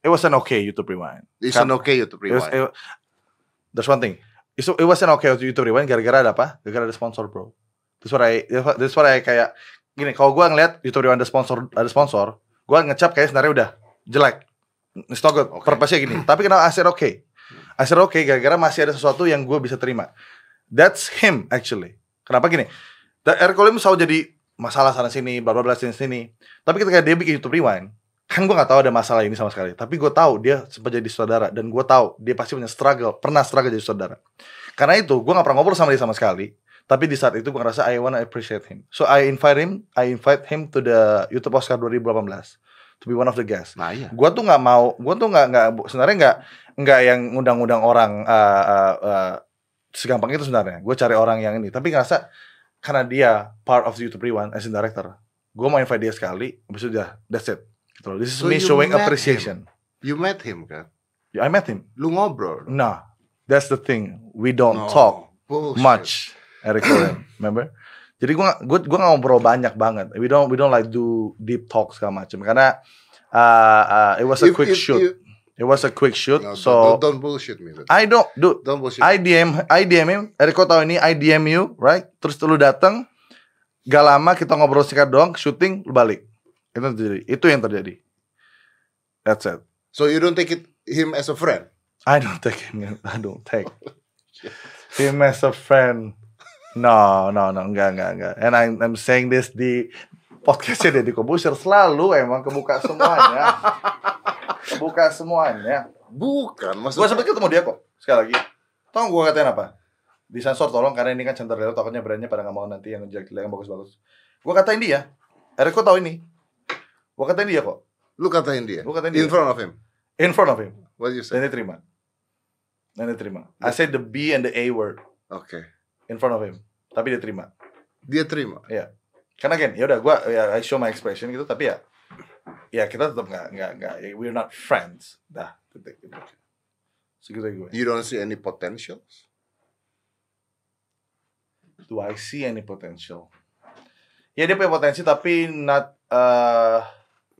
it 0.05 0.11
was 0.13 0.21
an 0.21 0.37
okay 0.37 0.61
YouTube 0.61 0.85
Rewind. 0.85 1.25
It's 1.41 1.57
Kan- 1.57 1.65
an 1.65 1.73
okay 1.81 1.97
YouTube 1.97 2.21
It 2.21 2.37
was, 2.37 2.45
Rewind. 2.45 2.69
it- 2.69 2.73
there's 3.73 3.89
one 3.89 3.97
thing. 3.97 4.21
It's, 4.53 4.69
it 4.69 4.85
was 4.85 5.01
an 5.01 5.09
okay 5.17 5.33
YouTube 5.33 5.65
Rewind 5.65 5.89
gara-gara 5.89 6.21
ada 6.21 6.31
apa? 6.31 6.61
Gara-gara 6.61 6.85
ada 6.85 6.93
sponsor, 6.93 7.25
bro. 7.27 7.49
That's 7.99 8.13
what 8.13 8.21
I, 8.21 8.45
that's 8.77 8.93
what 8.93 9.09
I 9.09 9.19
kayak 9.19 9.57
gini. 9.97 10.13
Kalau 10.13 10.31
gue 10.31 10.45
ngeliat 10.45 10.79
YouTube 10.85 11.09
Rewind 11.09 11.17
ada 11.19 11.27
sponsor, 11.27 11.65
ada 11.73 11.89
sponsor, 11.89 12.37
gue 12.63 12.77
ngecap 12.85 13.11
kayak 13.17 13.33
sebenarnya 13.33 13.51
udah 13.51 13.69
jelek. 14.05 14.45
It's 15.11 15.19
not 15.19 15.35
good. 15.35 15.49
Oke. 15.51 15.65
Purpose-nya 15.67 15.99
gini. 15.99 16.23
Tapi 16.23 16.45
kenapa 16.47 16.63
I 16.63 16.71
said 16.71 16.87
okay? 16.87 17.25
I 17.75 17.83
said 17.83 17.99
okay 17.99 18.23
gara-gara 18.23 18.55
masih 18.55 18.87
ada 18.87 18.93
sesuatu 18.95 19.27
yang 19.27 19.43
gue 19.43 19.57
bisa 19.59 19.75
terima. 19.75 20.13
That's 20.71 21.11
him 21.19 21.51
actually. 21.51 21.99
Kenapa 22.23 22.47
gini? 22.47 22.69
Eric 23.25 23.57
Colim 23.57 23.75
selalu 23.75 23.97
jadi 24.07 24.17
masalah 24.55 24.95
sana 24.95 25.11
sini, 25.11 25.43
bla 25.43 25.51
bla 25.51 25.65
bla 25.65 25.75
sini 25.75 25.91
sini. 25.91 26.31
Tapi 26.63 26.79
ketika 26.79 27.03
dia 27.03 27.17
bikin 27.17 27.41
YouTube 27.41 27.59
Rewind, 27.59 27.91
kan 28.25 28.41
gue 28.43 28.55
nggak 28.57 28.69
tahu 28.69 28.79
ada 28.85 28.91
masalah 28.91 29.21
ini 29.23 29.37
sama 29.37 29.53
sekali. 29.53 29.77
Tapi 29.77 29.95
gue 29.95 30.11
tahu 30.11 30.41
dia 30.41 30.65
sempat 30.67 30.91
jadi 30.93 31.09
saudara 31.09 31.47
dan 31.53 31.69
gue 31.69 31.83
tahu 31.85 32.17
dia 32.17 32.33
pasti 32.33 32.57
punya 32.57 32.69
struggle, 32.69 33.13
pernah 33.17 33.45
struggle 33.45 33.69
jadi 33.69 33.85
saudara. 33.85 34.15
Karena 34.73 34.99
itu 34.99 35.15
gue 35.21 35.31
nggak 35.31 35.45
pernah 35.45 35.57
ngobrol 35.61 35.77
sama 35.77 35.93
dia 35.93 36.01
sama 36.01 36.13
sekali. 36.17 36.53
Tapi 36.85 37.09
di 37.09 37.17
saat 37.17 37.33
itu 37.37 37.49
gue 37.49 37.57
ngerasa 37.57 37.89
I 37.89 37.97
wanna 37.97 38.21
appreciate 38.21 38.65
him. 38.69 38.85
So 38.93 39.09
I 39.09 39.25
invite 39.25 39.57
him, 39.57 39.89
I 39.97 40.13
invite 40.13 40.45
him 40.45 40.69
to 40.73 40.81
the 40.81 41.25
YouTube 41.33 41.57
Oscar 41.57 41.77
2018 41.81 42.61
to 43.01 43.05
be 43.11 43.15
one 43.15 43.27
of 43.27 43.35
the 43.35 43.43
guests 43.43 43.75
Nah 43.75 43.91
iya. 43.91 44.07
gua 44.15 44.31
tuh 44.31 44.43
nggak 44.45 44.61
mau 44.61 44.95
gua 44.95 45.13
tuh 45.19 45.27
nggak 45.27 45.45
nggak 45.51 45.67
sebenarnya 45.91 46.15
nggak 46.15 46.37
nggak 46.79 46.99
yang 47.03 47.19
ngundang-undang 47.35 47.81
orang 47.83 48.11
uh, 48.23 48.63
uh, 48.63 48.95
uh, 49.03 49.33
segampang 49.95 50.31
itu 50.35 50.43
sebenarnya 50.43 50.83
gue 50.83 50.95
cari 50.95 51.15
orang 51.15 51.39
yang 51.39 51.55
ini 51.55 51.71
tapi 51.71 51.87
ngerasa 51.87 52.27
karena 52.83 53.01
dia 53.07 53.31
part 53.63 53.87
of 53.87 53.95
the 53.95 54.03
YouTube 54.03 54.27
Rewind 54.27 54.51
as 54.51 54.67
a 54.67 54.71
director 54.71 55.15
gue 55.55 55.67
mau 55.71 55.79
invite 55.79 56.03
dia 56.03 56.11
sekali 56.11 56.59
habis 56.67 56.83
itu 56.83 56.91
udah 56.99 57.15
that's 57.31 57.47
it 57.47 57.63
gitu 57.95 58.11
loh 58.11 58.19
this 58.19 58.31
is 58.31 58.39
So 58.39 58.47
me 58.47 58.59
showing 58.59 58.91
appreciation 58.91 59.65
You 60.05 60.13
met 60.15 60.43
him 60.43 60.69
kan? 60.69 60.85
I 61.35 61.49
met 61.49 61.65
him 61.65 61.87
Lu 61.95 62.11
ngobrol. 62.11 62.67
nah 62.67 63.03
that's 63.45 63.67
the 63.67 63.79
thing 63.79 64.19
we 64.31 64.51
don't 64.51 64.75
No, 64.75 64.87
talk 64.87 65.15
bullshit. 65.47 65.81
much 65.81 66.09
Eric 66.63 66.83
Cohen 66.83 67.23
remember 67.39 67.71
jadi 68.15 68.31
gue 68.31 68.47
gue 68.63 68.79
gue 68.87 68.99
ngobrol 68.99 69.39
banyak 69.39 69.75
banget 69.75 70.11
we 70.15 70.27
don't 70.27 70.47
we 70.47 70.55
don't 70.55 70.71
like 70.71 70.87
do 70.87 71.35
deep 71.37 71.67
talk 71.67 71.91
segala 71.91 72.23
macam 72.23 72.39
karena 72.41 72.79
uh, 73.29 73.83
uh, 73.85 74.13
it 74.17 74.25
was 74.25 74.39
a 74.41 74.49
If- 74.49 74.55
quick 74.55 74.71
if 74.71 74.79
shoot 74.79 75.01
you- 75.01 75.17
It 75.55 75.63
was 75.63 75.87
a 75.87 75.91
quick 75.95 76.19
shoot, 76.19 76.43
No, 76.43 76.51
so 76.51 76.99
don't, 76.99 77.15
don't 77.15 77.19
bullshit 77.23 77.63
me. 77.63 77.71
dude. 77.71 77.87
I 77.87 78.03
don't, 78.03 78.27
dude. 78.35 78.59
Don't 78.67 78.83
bullshit. 78.83 78.99
I 78.99 79.15
DM, 79.15 79.63
I 79.71 79.87
DM 79.87 80.07
him. 80.11 80.23
Eriko 80.35 80.67
tahu 80.67 80.83
ini, 80.83 80.99
I 80.99 81.15
DM 81.15 81.47
you, 81.47 81.79
right? 81.79 82.03
Terus 82.19 82.35
lu 82.43 82.59
datang, 82.59 83.07
gak 83.87 84.03
lama 84.03 84.35
kita 84.35 84.51
ngobrol 84.51 84.83
singkat 84.83 85.07
doang, 85.07 85.31
syuting, 85.31 85.79
lu 85.87 85.95
balik. 85.95 86.27
Itu 86.75 86.83
yang 86.83 86.95
terjadi. 86.95 87.19
Itu 87.23 87.45
yang 87.47 87.61
terjadi. 87.63 87.93
That's 89.23 89.47
it. 89.47 89.63
So 89.95 90.11
you 90.11 90.19
don't 90.19 90.35
take 90.35 90.51
it 90.51 90.67
him 90.83 91.15
as 91.15 91.31
a 91.31 91.37
friend? 91.39 91.71
I 92.03 92.19
don't 92.19 92.43
take 92.43 92.59
him. 92.59 92.99
I 93.01 93.15
don't 93.17 93.41
take 93.41 93.71
him 94.99 95.23
as 95.23 95.41
a 95.41 95.55
friend. 95.55 96.13
No, 96.75 97.31
no, 97.31 97.55
no, 97.55 97.63
enggak, 97.63 97.95
enggak, 97.95 98.09
enggak. 98.19 98.33
And 98.35 98.51
I'm, 98.51 98.75
I'm 98.83 98.95
saying 98.99 99.31
this 99.31 99.47
di 99.49 99.87
podcastnya 100.43 100.99
Deddy 100.99 101.15
Kobusir 101.15 101.55
selalu 101.55 102.19
emang 102.19 102.43
kebuka 102.43 102.83
semuanya. 102.83 103.55
kebuka 104.67 105.07
semuanya. 105.09 105.87
Bukan, 106.11 106.75
Gue 106.75 106.83
maksudnya. 106.91 107.15
sempet 107.15 107.25
ketemu 107.31 107.47
dia 107.47 107.61
kok 107.63 107.79
sekali 107.97 108.17
lagi. 108.27 108.35
Tau 108.91 109.07
gue 109.07 109.21
katain 109.23 109.47
apa? 109.47 109.79
Disensor 110.27 110.67
tolong 110.67 110.91
karena 110.91 111.15
ini 111.15 111.23
kan 111.23 111.33
center 111.33 111.55
daerah 111.55 111.71
takutnya 111.71 112.03
brandnya 112.03 112.27
pada 112.27 112.43
nggak 112.43 112.55
mau 112.55 112.67
nanti 112.67 112.91
yang 112.91 113.07
jelek 113.07 113.31
yang 113.31 113.49
bagus-bagus. 113.49 113.95
Gue 114.43 114.53
katain 114.53 114.83
dia. 114.83 115.07
Eriko 115.55 115.79
tahu 115.79 116.03
ini. 116.03 116.19
Gue 117.15 117.25
katain 117.25 117.47
dia 117.47 117.63
kok. 117.63 117.79
Lu 118.15 118.27
katain 118.31 118.63
dia. 118.63 118.81
Gua 118.83 118.95
katain 118.95 119.11
In 119.11 119.27
dia. 119.27 119.31
front 119.31 119.49
of 119.51 119.57
him. 119.59 119.71
In 120.15 120.31
front 120.31 120.51
of 120.51 120.59
him. 120.59 120.71
What 120.95 121.11
you 121.11 121.23
say? 121.23 121.35
Dan 121.35 121.47
dia 121.47 121.51
terima. 121.51 121.75
Dan 122.95 123.11
dia 123.11 123.17
terima. 123.19 123.51
I 123.59 123.75
said 123.75 123.91
the 123.91 123.99
B 123.99 124.31
and 124.31 124.47
the 124.47 124.55
A 124.55 124.71
word 124.71 125.03
Oke. 125.27 125.67
in 126.07 126.15
front 126.15 126.31
of 126.35 126.41
him. 126.43 126.63
Tapi 126.95 127.11
dia 127.11 127.19
terima. 127.19 127.51
Dia 127.99 128.23
terima. 128.23 128.63
Karena 129.35 129.59
kan, 129.59 129.75
ya 129.75 129.83
udah 129.83 129.99
gue 129.99 130.15
ya 130.31 130.43
I 130.55 130.63
show 130.63 130.79
my 130.79 130.87
expression 130.87 131.27
gitu 131.27 131.43
tapi 131.43 131.67
ya 131.67 131.83
ya 132.71 132.87
kita 132.87 133.11
tetap 133.11 133.27
nggak 133.27 133.51
nggak 133.51 133.71
nggak 133.83 133.95
ya, 133.99 134.09
we're 134.15 134.31
not 134.31 134.55
friends. 134.55 135.19
Dah, 135.27 135.59
titik 135.75 135.99
gitu. 135.99 136.15
Segitu 137.19 137.43
gue. 137.43 137.69
You 137.75 137.83
don't 137.83 138.07
see 138.07 138.15
any 138.15 138.39
potentials? 138.39 139.27
Do 141.91 141.99
I 141.99 142.15
see 142.15 142.47
any 142.47 142.63
potential? 142.63 143.27
Ya 144.39 144.47
dia 144.47 144.55
punya 144.55 144.71
potensi 144.71 145.03
tapi 145.03 145.51
not 145.51 145.99
uh, 146.07 146.79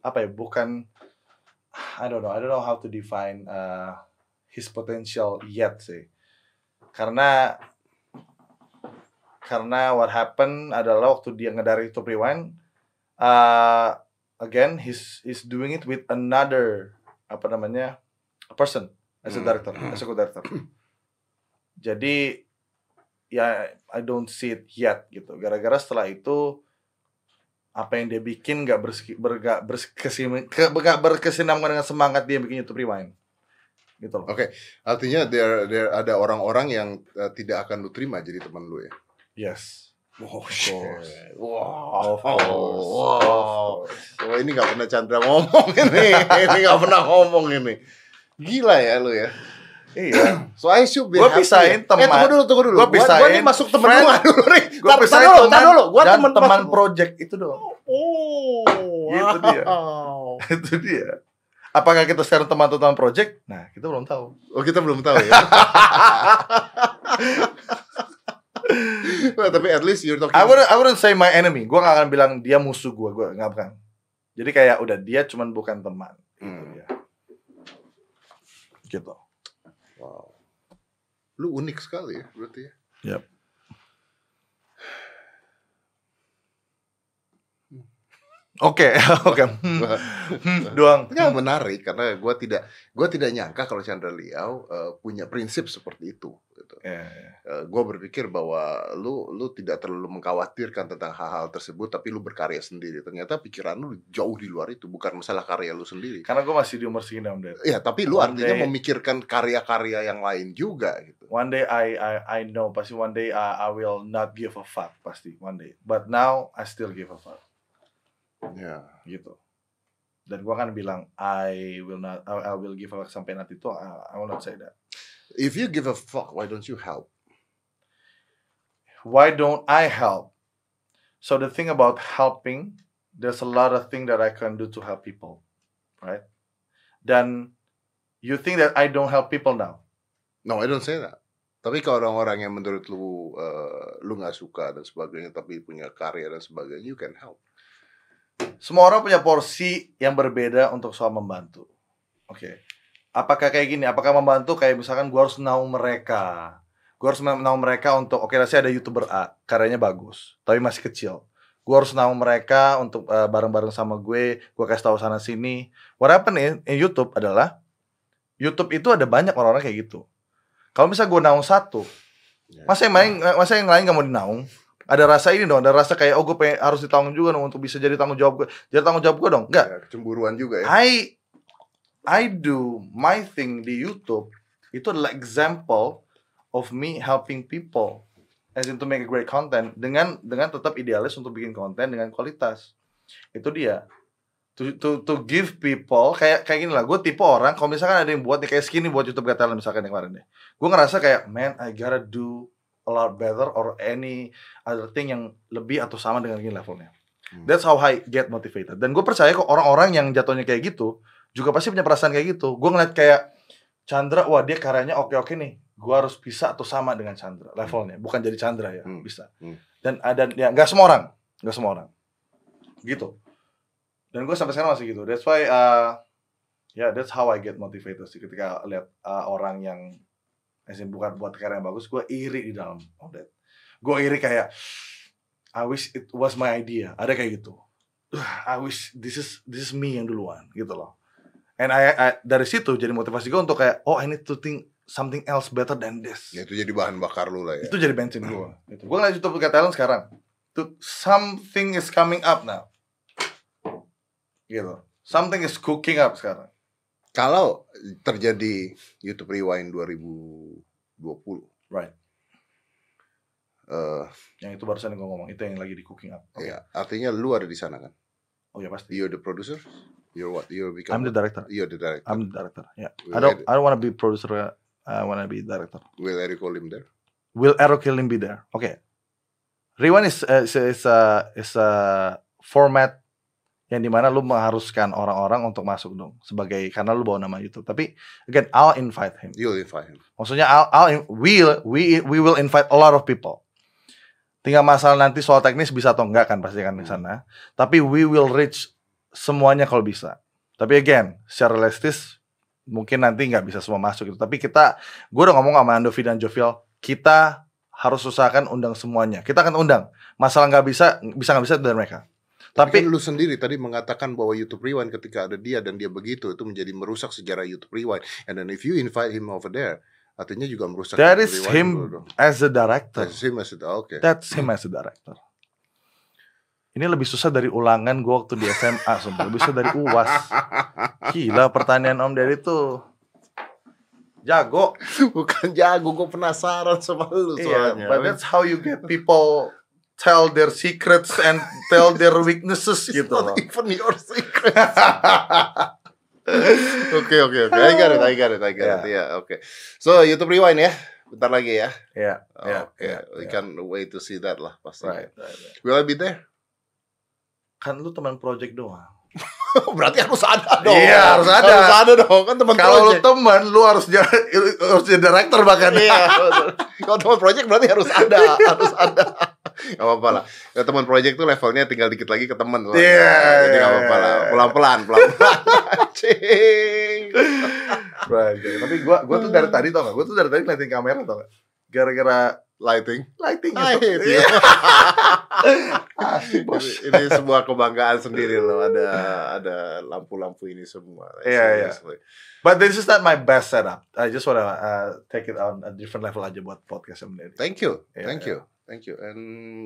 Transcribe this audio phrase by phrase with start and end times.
[0.06, 0.86] apa ya bukan
[1.98, 3.98] I don't know I don't know how to define uh,
[4.48, 6.06] his potential yet sih.
[6.94, 7.58] Karena
[9.42, 12.58] karena what happened adalah waktu dia ngedari YouTube Rewind
[13.22, 13.94] uh,
[14.42, 16.98] again he's he's doing it with another
[17.30, 18.02] apa namanya
[18.50, 18.90] a person
[19.22, 19.48] as a Hmm.
[19.50, 20.44] director as a co-director.
[21.86, 22.42] Jadi
[23.30, 25.36] ya I don't see it yet gitu.
[25.38, 26.62] Gara-gara setelah itu
[27.76, 32.64] apa yang dia bikin nggak berski- berga- berkesim- ke- nggak berkesinambungan dengan semangat dia bikin
[32.64, 33.12] YouTube Rewind
[34.00, 34.52] gitu loh Oke,
[34.84, 38.92] artinya there, there ada orang-orang yang uh, tidak akan lu terima jadi teman lu ya.
[39.36, 40.48] yes Wow.
[41.36, 43.84] Wow, wow.
[44.24, 46.08] Oh, ini nggak pernah Chandra ngomong ini.
[46.48, 47.84] ini nggak pernah ngomong ini.
[48.40, 49.28] Gila ya lu ya.
[49.96, 50.24] Iya
[50.60, 51.88] So I should be Gua happy pisahin ya.
[51.88, 52.02] teman.
[52.02, 52.76] Eh, tunggu dulu, tunggu dulu.
[52.76, 54.64] Gua Gua, gua pisahin nih masuk temen nggak dulu nih.
[54.76, 55.84] gue pisahin dulu, teman tar dulu.
[55.90, 58.64] Gua teman masuk- project itu dong Oh,
[59.08, 59.64] Gitu dia.
[60.56, 61.10] itu dia
[61.72, 65.20] apakah kita sekarang teman atau teman project nah kita belum tahu Oh kita belum tahu
[65.20, 65.32] ya.
[69.36, 70.34] well, tapi at least you're talking.
[70.34, 73.28] I wouldn't, I wouldn't say my enemy gue gak akan bilang dia musuh gue gue
[73.34, 73.70] nggak bukan
[74.34, 76.68] jadi kayak udah dia cuman bukan teman gitu Hmm.
[76.74, 76.86] dia
[78.90, 79.16] gitu
[80.06, 80.30] Wow.
[81.42, 82.74] Lu unik sekali ya berarti ya.
[83.18, 83.24] Yap.
[88.64, 88.96] Oke,
[89.28, 89.44] oke.
[89.60, 89.84] Hmm,
[90.32, 91.12] hmm, Doang.
[91.12, 92.64] Ya menarik karena gua tidak
[92.96, 96.32] gua tidak nyangka kalau Chandra Liao eh, punya prinsip seperti itu.
[96.56, 96.76] Gitu.
[96.88, 97.30] Ya, ya.
[97.44, 102.64] Eh, gua berpikir bahwa lu lu tidak terlalu mengkhawatirkan tentang hal-hal tersebut, tapi lu berkarya
[102.64, 103.04] sendiri.
[103.04, 106.24] Ternyata pikiran lu jauh di luar itu, bukan masalah karya lu sendiri.
[106.24, 107.60] Karena gue masih di umur segini Om Ded.
[107.68, 111.28] Ya, tapi lu One artinya day- memikirkan karya-karya yang lain juga gitu.
[111.28, 114.64] One day I I I know pasti one day I, I will not give a
[114.64, 115.76] fuck pasti one day.
[115.84, 117.44] But now I still give a fuck
[118.54, 118.86] Ya.
[119.10, 119.34] gitu.
[120.26, 123.70] Dan gua kan bilang I will not I, will give a fuck sampai nanti itu
[123.70, 124.74] I, I will not say that.
[125.38, 127.10] If you give a fuck, why don't you help?
[129.06, 130.34] Why don't I help?
[131.22, 132.82] So the thing about helping,
[133.14, 135.46] there's a lot of thing that I can do to help people,
[136.02, 136.26] right?
[137.06, 137.54] Dan
[138.22, 139.86] you think that I don't help people now?
[140.42, 141.22] No, I don't say that.
[141.66, 146.30] Tapi kalau orang-orang yang menurut lu eh, lu nggak suka dan sebagainya, tapi punya karya
[146.30, 147.42] dan sebagainya, you can help.
[148.60, 151.70] Semua orang punya porsi yang berbeda untuk soal membantu.
[152.26, 152.66] Oke.
[153.16, 153.86] Apakah kayak gini?
[153.88, 156.58] Apakah membantu kayak misalkan gua harus naung mereka?
[157.00, 161.24] Gua harus naung mereka untuk oke okay, ada youtuber A, karyanya bagus, tapi masih kecil.
[161.64, 165.72] Gua harus naung mereka untuk eh, bareng-bareng sama gue, gua kasih tahu sana sini.
[165.96, 167.64] What happen in, in YouTube adalah
[168.36, 170.04] YouTube itu ada banyak orang-orang kayak gitu.
[170.76, 171.88] Kalau misalnya gua naung satu,
[172.46, 172.62] Ya.
[172.70, 174.42] masa yang lain masa yang lain nggak mau dinaung?
[174.86, 177.58] Ada rasa ini dong, ada rasa kayak oh gue pengen, harus ditanggung juga dong untuk
[177.58, 178.48] bisa jadi tanggung jawab gue.
[178.70, 179.46] Jadi tanggung jawab gue dong.
[179.50, 179.66] Enggak.
[179.66, 180.66] Ya, kecemburuan juga ya.
[180.70, 181.18] I
[182.06, 184.30] I do my thing di YouTube
[184.70, 186.06] itu adalah example
[186.54, 188.06] of me helping people
[188.54, 192.14] as in to make a great content dengan dengan tetap idealis untuk bikin konten dengan
[192.14, 192.78] kualitas.
[193.34, 193.90] Itu dia.
[194.56, 198.08] To, to, to give people kayak kayak gini lah gue tipe orang kalau misalkan ada
[198.08, 201.04] yang buat nih kayak skinny buat YouTube Got Talent misalkan yang kemarin deh gue ngerasa
[201.04, 202.48] kayak man I gotta do
[202.86, 204.30] a lot better or any
[204.64, 206.94] other thing yang lebih atau sama dengan ini levelnya.
[207.26, 207.50] Hmm.
[207.50, 208.78] that's how I get motivated.
[208.78, 211.02] Dan gue percaya kok orang-orang yang jatuhnya kayak gitu
[211.34, 212.54] juga pasti punya perasaan kayak gitu.
[212.62, 213.34] Gue ngeliat kayak
[213.90, 215.58] Chandra wah dia karyanya oke-oke nih.
[215.76, 217.98] Gue harus bisa atau sama dengan Chandra levelnya.
[217.98, 219.02] Bukan jadi Chandra ya Hmm.
[219.02, 219.34] bisa.
[219.42, 219.58] Hmm.
[219.82, 221.04] dan ada ya nggak semua orang.
[221.42, 221.88] Nggak semua orang.
[222.86, 223.18] Gitu.
[224.14, 225.02] Dan gue sampai sekarang masih gitu.
[225.04, 225.98] That's why uh,
[226.78, 229.80] ya that's how I get motivated sih ketika lihat uh, orang yang
[230.66, 233.30] as bukan buat karya yang bagus gue iri di dalam of that.
[233.78, 234.50] Gue iri kayak
[235.56, 236.98] I wish it was my idea.
[236.98, 237.54] Ada kayak gitu.
[238.50, 240.98] I wish this is this is me yang duluan gitu loh.
[241.56, 244.74] And I, I dari situ jadi motivasi gue untuk kayak oh I need to think
[244.90, 246.34] something else better than this.
[246.34, 247.70] Ya, itu jadi bahan bakar lu lah ya.
[247.70, 248.86] itu jadi bensin gue gitu.
[248.86, 250.02] gue ngeliat YouTube Got Talent sekarang.
[250.52, 252.68] Tuh something is coming up now.
[254.50, 254.82] Gitu.
[255.06, 256.50] Something is cooking up sekarang
[257.16, 257.72] Kalau
[258.04, 260.60] terjadi YouTube Rewind 2020,
[261.72, 261.96] right
[263.66, 264.06] eh
[264.46, 266.46] yang itu barusan yang gue ngomong itu yang lagi di cooking up Oke.
[266.46, 267.90] ya, artinya lu ada di sana kan?
[268.54, 269.58] oh ya pasti You're the producer?
[270.14, 270.48] You're what?
[270.54, 272.06] You're become I'm the director You're the director.
[272.06, 274.54] I'm the director yeah Will I don't I don't want to be producer
[274.86, 276.86] I want to be director Will Eric call him there?
[277.36, 278.48] Will Arrow Killing be there?
[278.56, 278.80] Okay.
[279.76, 281.70] Rewind is uh, is, is a is a
[282.40, 283.04] format
[283.66, 287.66] yang di mana lu mengharuskan orang-orang untuk masuk dong sebagai karena lu bawa nama YouTube.
[287.66, 287.98] Tapi
[288.30, 289.34] again, I'll invite him.
[289.34, 289.98] You'll invite him.
[290.14, 293.42] Maksudnya I'll, I'll will we we will invite a lot of people.
[294.46, 297.26] Tinggal masalah nanti soal teknis bisa atau enggak kan pasti kan di sana.
[297.58, 298.70] Tapi we will reach
[299.10, 300.22] semuanya kalau bisa.
[300.56, 302.22] Tapi again, secara realistis
[302.70, 304.18] mungkin nanti nggak bisa semua masuk gitu.
[304.22, 304.78] Tapi kita,
[305.10, 309.26] gue udah ngomong sama Andovi dan Jovial, kita harus usahakan undang semuanya.
[309.26, 309.90] Kita akan undang.
[310.16, 312.08] Masalah nggak bisa, bisa nggak bisa itu dari mereka.
[312.56, 315.92] Tapi Tapi kan lu sendiri tadi mengatakan bahwa YouTube Rewind ketika ada dia dan dia
[315.92, 318.00] begitu itu menjadi merusak sejarah YouTube Rewind.
[318.26, 319.84] And then if you invite him over there,
[320.16, 320.96] artinya juga merusak.
[320.96, 322.06] that YouTube is Rewind him dong.
[322.16, 323.04] as a director.
[323.04, 323.60] That's him as it.
[323.60, 324.00] Oke.
[324.00, 325.20] That's him as a director.
[326.72, 329.28] Ini lebih susah dari ulangan gue waktu di SMA, sumpah.
[329.28, 330.12] Lebih susah dari UAS.
[331.12, 332.84] Gila pertanyaan Om Deddy tuh
[334.24, 334.76] jago.
[335.16, 337.88] Bukan jago, gue penasaran sama lu Iya, soalnya.
[337.88, 339.52] but that's how you get people
[339.96, 341.40] tell their secrets and
[341.72, 343.36] tell their weaknesses It's gitu not loh.
[343.40, 344.56] even your secret.
[346.26, 347.54] Oke oke oke.
[347.54, 348.90] I got it, I got it, I got it.
[348.90, 349.14] Yeah.
[349.14, 349.46] Ya, oke.
[349.78, 350.74] So YouTube Rewind ya.
[351.06, 351.70] Bentar lagi ya.
[351.94, 352.82] Iya, iya, Oke,
[353.14, 353.30] we iya.
[353.30, 354.90] can wait to see that lah pasti.
[354.90, 355.56] Right, right, right.
[355.62, 356.26] Will I be there?
[357.62, 358.90] Kan lu teman project doang.
[359.78, 360.74] Berarti harus ada dong.
[360.74, 361.46] Iya, harus ada.
[361.46, 364.18] Harus ada dong, kan teman Kalau lu teman, lu harus jadi
[364.60, 365.78] harus jadi director bahkan.
[365.78, 366.10] Iya.
[366.82, 369.06] Kalau teman project berarti harus ada, harus ada.
[369.56, 370.24] Gak apa-apa lah.
[370.52, 372.62] Ya, teman project tuh levelnya tinggal dikit lagi ke teman.
[372.64, 372.84] soalnya.
[372.84, 374.12] Iya, Jadi iya, gak apa-apa lah.
[374.14, 374.30] iya.
[374.30, 375.40] Pelan-pelan, pelan-pelan.
[378.06, 378.60] Right, right.
[378.62, 379.94] Tapi gua gua tuh dari tadi tau gak?
[379.96, 381.30] Gua tuh dari tadi ngeliatin kamera tau gak?
[381.70, 382.20] Gara-gara
[382.56, 383.04] Lighting.
[383.20, 383.84] lighting I itu.
[383.84, 384.22] hate you.
[386.00, 386.64] Asik, bos.
[386.64, 388.88] ini, ini sebuah kebanggaan sendiri loh ada
[389.36, 391.12] ada lampu-lampu ini semua.
[391.20, 391.70] Iya, iya.
[391.76, 392.00] Seriously.
[392.40, 393.84] But this is not my best setup.
[393.92, 397.36] I just wanna uh, take it on a different level aja buat podcast sendiri.
[397.36, 398.40] Thank you, Iya, thank iya.
[398.40, 398.98] you, thank you.
[398.98, 399.20] And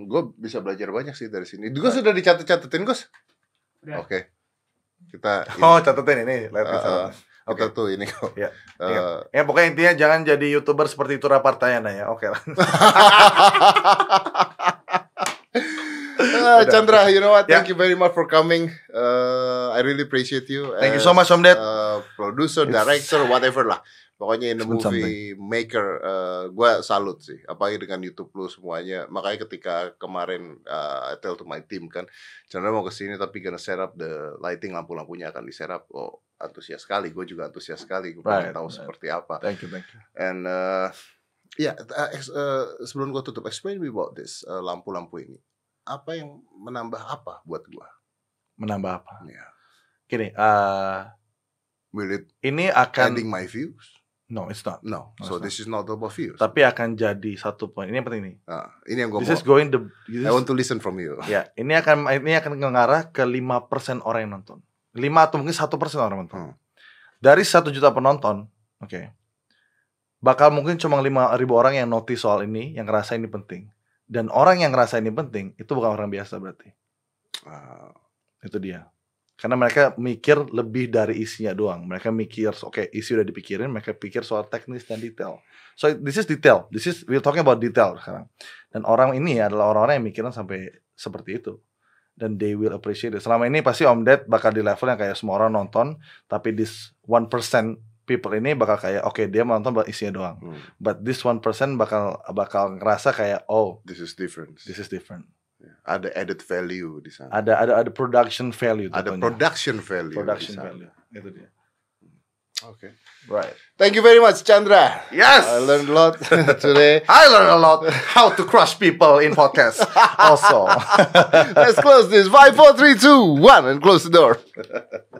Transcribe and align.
gue 0.05 0.21
bisa 0.35 0.59
belajar 0.59 0.89
banyak 0.89 1.15
sih 1.15 1.27
dari 1.27 1.43
sini. 1.43 1.71
Gue 1.71 1.89
sudah 1.89 2.11
dicatat-catatin 2.11 2.83
Gus. 2.83 3.07
Udah. 3.83 4.03
Oke. 4.03 4.31
Kita 5.07 5.47
ini, 5.47 5.63
Oh, 5.63 5.79
catetin 5.79 6.27
ini, 6.27 6.37
lihat 6.51 6.67
Uh, 6.67 6.75
uh, 6.75 7.07
kita 7.49 7.65
Oke. 7.71 7.73
tuh 7.73 7.87
ini 7.89 8.05
kok. 8.05 8.35
Iya, 8.35 8.51
Eh, 8.77 9.17
Ya 9.33 9.41
pokoknya 9.41 9.67
intinya 9.73 9.93
jangan 9.97 10.19
jadi 10.21 10.45
youtuber 10.53 10.85
seperti 10.85 11.17
itu 11.17 11.25
Rapardayana 11.25 11.89
ya. 11.89 12.05
Oke 12.11 12.27
lah. 12.29 12.37
Ah, 16.19 16.61
Chandra, 16.67 17.07
you 17.07 17.23
know 17.23 17.31
what? 17.31 17.47
Ya. 17.47 17.59
Thank 17.61 17.71
you 17.71 17.77
very 17.79 17.95
much 17.95 18.11
for 18.11 18.27
coming. 18.27 18.67
Uh, 18.91 19.71
I 19.71 19.79
really 19.81 20.03
appreciate 20.03 20.49
you. 20.51 20.75
Thank 20.75 20.99
you 20.99 21.03
so 21.03 21.15
much, 21.15 21.31
Om 21.31 21.39
Ded. 21.41 21.55
uh, 21.55 22.03
producer, 22.19 22.67
director, 22.67 23.23
whatever 23.25 23.63
lah. 23.63 23.79
Pokoknya 24.19 24.51
in 24.51 24.59
the 24.59 24.67
movie 24.67 25.31
maker, 25.39 25.87
uh, 26.03 26.43
gue 26.51 26.83
salut 26.83 27.23
sih. 27.23 27.39
Apalagi 27.47 27.79
dengan 27.79 28.03
YouTube 28.03 28.35
lu 28.35 28.51
semuanya. 28.51 29.07
Makanya 29.07 29.47
ketika 29.47 29.95
kemarin 29.95 30.59
uh, 30.67 31.07
I 31.07 31.15
tell 31.23 31.39
to 31.39 31.47
my 31.47 31.63
team 31.63 31.87
kan, 31.87 32.03
Chandra 32.51 32.67
mau 32.67 32.83
ke 32.83 32.91
sini 32.91 33.15
tapi 33.15 33.39
gonna 33.39 33.55
set 33.55 33.79
up 33.79 33.95
the 33.95 34.35
lighting, 34.43 34.75
lampu-lampunya 34.75 35.31
akan 35.31 35.47
di 35.47 35.55
set 35.55 35.71
up. 35.71 35.87
Oh, 35.95 36.19
antusias 36.35 36.83
sekali. 36.83 37.15
Gue 37.15 37.23
juga 37.23 37.47
antusias 37.47 37.79
sekali. 37.79 38.11
Gue 38.11 38.19
pengen 38.19 38.51
Right, 38.51 38.57
tahu 38.59 38.67
right. 38.67 38.75
seperti 38.75 39.07
apa. 39.07 39.39
Thank 39.39 39.63
you, 39.63 39.71
thank 39.71 39.87
you. 39.87 39.99
And 40.19 40.43
uh, 40.43 40.91
ya, 41.55 41.79
uh, 41.79 42.09
ex- 42.11 42.35
uh, 42.35 42.75
sebelum 42.83 43.15
gue 43.15 43.23
tutup, 43.23 43.47
explain 43.47 43.79
me 43.79 43.87
about 43.87 44.19
this 44.19 44.43
uh, 44.51 44.59
lampu-lampu 44.59 45.23
ini. 45.23 45.39
Apa 45.87 46.19
yang 46.19 46.43
menambah 46.59 46.99
apa 46.99 47.39
buat 47.47 47.63
gue? 47.63 47.87
Menambah 48.59 48.99
apa? 48.99 49.23
Ya. 49.31 49.47
Gini, 50.11 50.35
uh, 50.35 51.07
Will 51.89 52.21
it 52.21 52.29
ini 52.45 52.69
akan 52.69 53.17
my 53.25 53.47
views? 53.49 53.98
No, 54.29 54.47
it's 54.47 54.61
not. 54.61 54.79
No. 54.85 55.17
No, 55.17 55.25
So 55.25 55.41
this 55.41 55.57
is 55.57 55.65
not 55.65 55.89
about 55.89 56.13
views. 56.13 56.37
Tapi 56.37 56.61
akan 56.61 56.95
jadi 56.95 57.33
satu 57.35 57.73
poin. 57.73 57.89
Ini 57.89 57.99
yang 57.99 58.07
penting 58.07 58.23
nih. 58.23 58.35
Nah, 58.45 58.69
ini 58.85 58.99
yang 59.01 59.09
gue 59.09 59.19
This 59.25 59.41
is 59.41 59.43
going 59.43 59.73
the 59.73 59.89
this 60.05 60.25
I 60.25 60.31
want 60.31 60.45
to 60.45 60.55
listen 60.55 60.77
from 60.77 61.01
you. 61.01 61.17
Ya, 61.25 61.49
ini 61.57 61.73
akan 61.73 62.05
ini 62.21 62.37
akan 62.37 62.55
mengarah 62.55 63.09
ke 63.09 63.25
5% 63.25 64.05
orang 64.05 64.21
yang 64.29 64.33
nonton. 64.39 64.61
5 64.93 65.01
atau 65.01 65.35
mungkin 65.41 65.53
1% 65.53 65.65
orang 66.01 66.15
yang 66.15 66.23
nonton. 66.29 66.39
Hmm. 66.39 66.53
Dari 67.19 67.43
1 67.43 67.75
juta 67.75 67.89
penonton, 67.91 68.47
oke. 68.79 69.01
Bakal 70.19 70.51
mungkin 70.51 70.77
cuma 70.79 71.01
5 71.01 71.35
ribu 71.39 71.53
orang 71.57 71.79
yang 71.79 71.87
notice 71.89 72.23
soal 72.23 72.45
ini, 72.45 72.77
yang 72.77 72.87
ngerasa 72.87 73.17
ini 73.17 73.27
penting. 73.27 73.67
Dan 74.09 74.29
orang 74.33 74.61
yang 74.65 74.73
ngerasa 74.73 74.97
ini 74.97 75.13
penting, 75.13 75.53
itu 75.57 75.69
bukan 75.69 75.93
orang 75.93 76.09
biasa 76.09 76.41
berarti. 76.41 76.73
Ah, 77.45 77.93
Itu 78.39 78.57
dia. 78.57 78.87
Karena 79.39 79.55
mereka 79.55 79.95
mikir 79.95 80.51
lebih 80.51 80.91
dari 80.91 81.23
isinya 81.23 81.55
doang. 81.55 81.87
Mereka 81.87 82.11
mikir, 82.11 82.51
oke, 82.51 82.91
isi 82.91 83.15
udah 83.15 83.23
dipikirin, 83.23 83.71
mereka 83.71 83.95
pikir 83.95 84.27
soal 84.27 84.51
teknis 84.51 84.83
dan 84.83 84.99
detail. 84.99 85.39
So 85.79 85.87
this 85.95 86.19
is 86.19 86.27
detail. 86.27 86.67
This 86.67 86.91
is 86.91 87.07
we're 87.07 87.23
talking 87.23 87.39
about 87.39 87.63
detail 87.63 87.95
sekarang. 87.95 88.27
Dan 88.67 88.83
orang 88.83 89.15
ini 89.15 89.39
adalah 89.39 89.71
orang-orang 89.71 90.03
yang 90.03 90.05
mikirin 90.11 90.35
sampai 90.35 90.67
seperti 90.91 91.39
itu. 91.39 91.55
Dan 92.19 92.35
they 92.35 92.51
will 92.51 92.75
appreciate 92.75 93.15
it. 93.15 93.23
Selama 93.23 93.47
ini 93.47 93.63
pasti 93.63 93.87
Om 93.87 94.03
Ded 94.03 94.27
bakal 94.27 94.51
di 94.51 94.59
level 94.59 94.91
yang 94.91 94.99
kayak 94.99 95.15
semua 95.15 95.39
orang 95.39 95.55
nonton, 95.55 95.95
tapi 96.27 96.51
this 96.51 96.91
1% 97.07 97.31
people 98.03 98.33
ini 98.35 98.57
bakal 98.59 98.75
kayak 98.75 99.07
oke 99.07 99.23
dia 99.31 99.47
mau 99.47 99.55
nonton 99.55 99.71
buat 99.71 99.87
isinya 99.87 100.11
doang. 100.11 100.35
hmm, 100.43 100.83
But 100.83 100.99
this 101.07 101.23
1% 101.23 101.39
bakal 101.79 102.19
bakal 102.35 102.75
ngerasa 102.75 103.15
kayak 103.15 103.47
oh, 103.47 103.79
This 103.87 104.03
is 104.03 104.19
different. 104.19 104.59
this 104.67 104.83
is 104.83 104.91
different. 104.91 105.31
Ada 105.85 106.09
added 106.15 106.41
value 106.41 107.01
di 107.03 107.09
sana. 107.09 107.29
Ada 107.33 107.53
ada 107.59 107.73
ada 107.83 107.89
production 107.91 108.51
value 108.53 108.89
Ada 108.93 109.11
tentunya. 109.11 109.21
production 109.25 109.75
value. 109.81 110.15
production 110.15 110.53
di 110.55 110.59
sana. 110.61 110.69
value. 110.71 110.89
Itu 111.11 111.29
dia. 111.33 111.49
Oke. 112.67 112.91
Right. 113.27 113.55
Thank 113.77 113.95
you 113.95 114.01
very 114.03 114.19
much, 114.19 114.43
Chandra. 114.43 115.03
Yes. 115.11 115.47
I 115.47 115.59
learned 115.63 115.87
a 115.89 115.93
lot 115.95 116.19
today. 116.63 117.01
I 117.07 117.27
learned 117.31 117.51
a 117.51 117.59
lot 117.59 117.87
how 118.15 118.29
to 118.35 118.43
crush 118.43 118.75
people 118.79 119.19
in 119.19 119.31
podcasts. 119.35 119.79
also. 120.19 120.65
Let's 121.55 121.79
close 121.79 122.09
this. 122.11 122.27
Five, 122.27 122.55
four, 122.55 122.75
three, 122.75 122.95
two, 122.99 123.39
one, 123.39 123.67
and 123.67 123.81
close 123.81 124.03
the 124.03 124.11
door. 124.11 124.39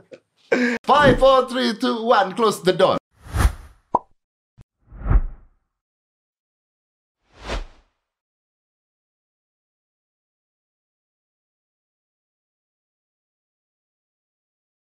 Five, 0.84 1.20
four, 1.20 1.48
three, 1.48 1.74
two, 1.80 2.04
one. 2.04 2.34
Close 2.36 2.62
the 2.64 2.74
door. 2.74 2.98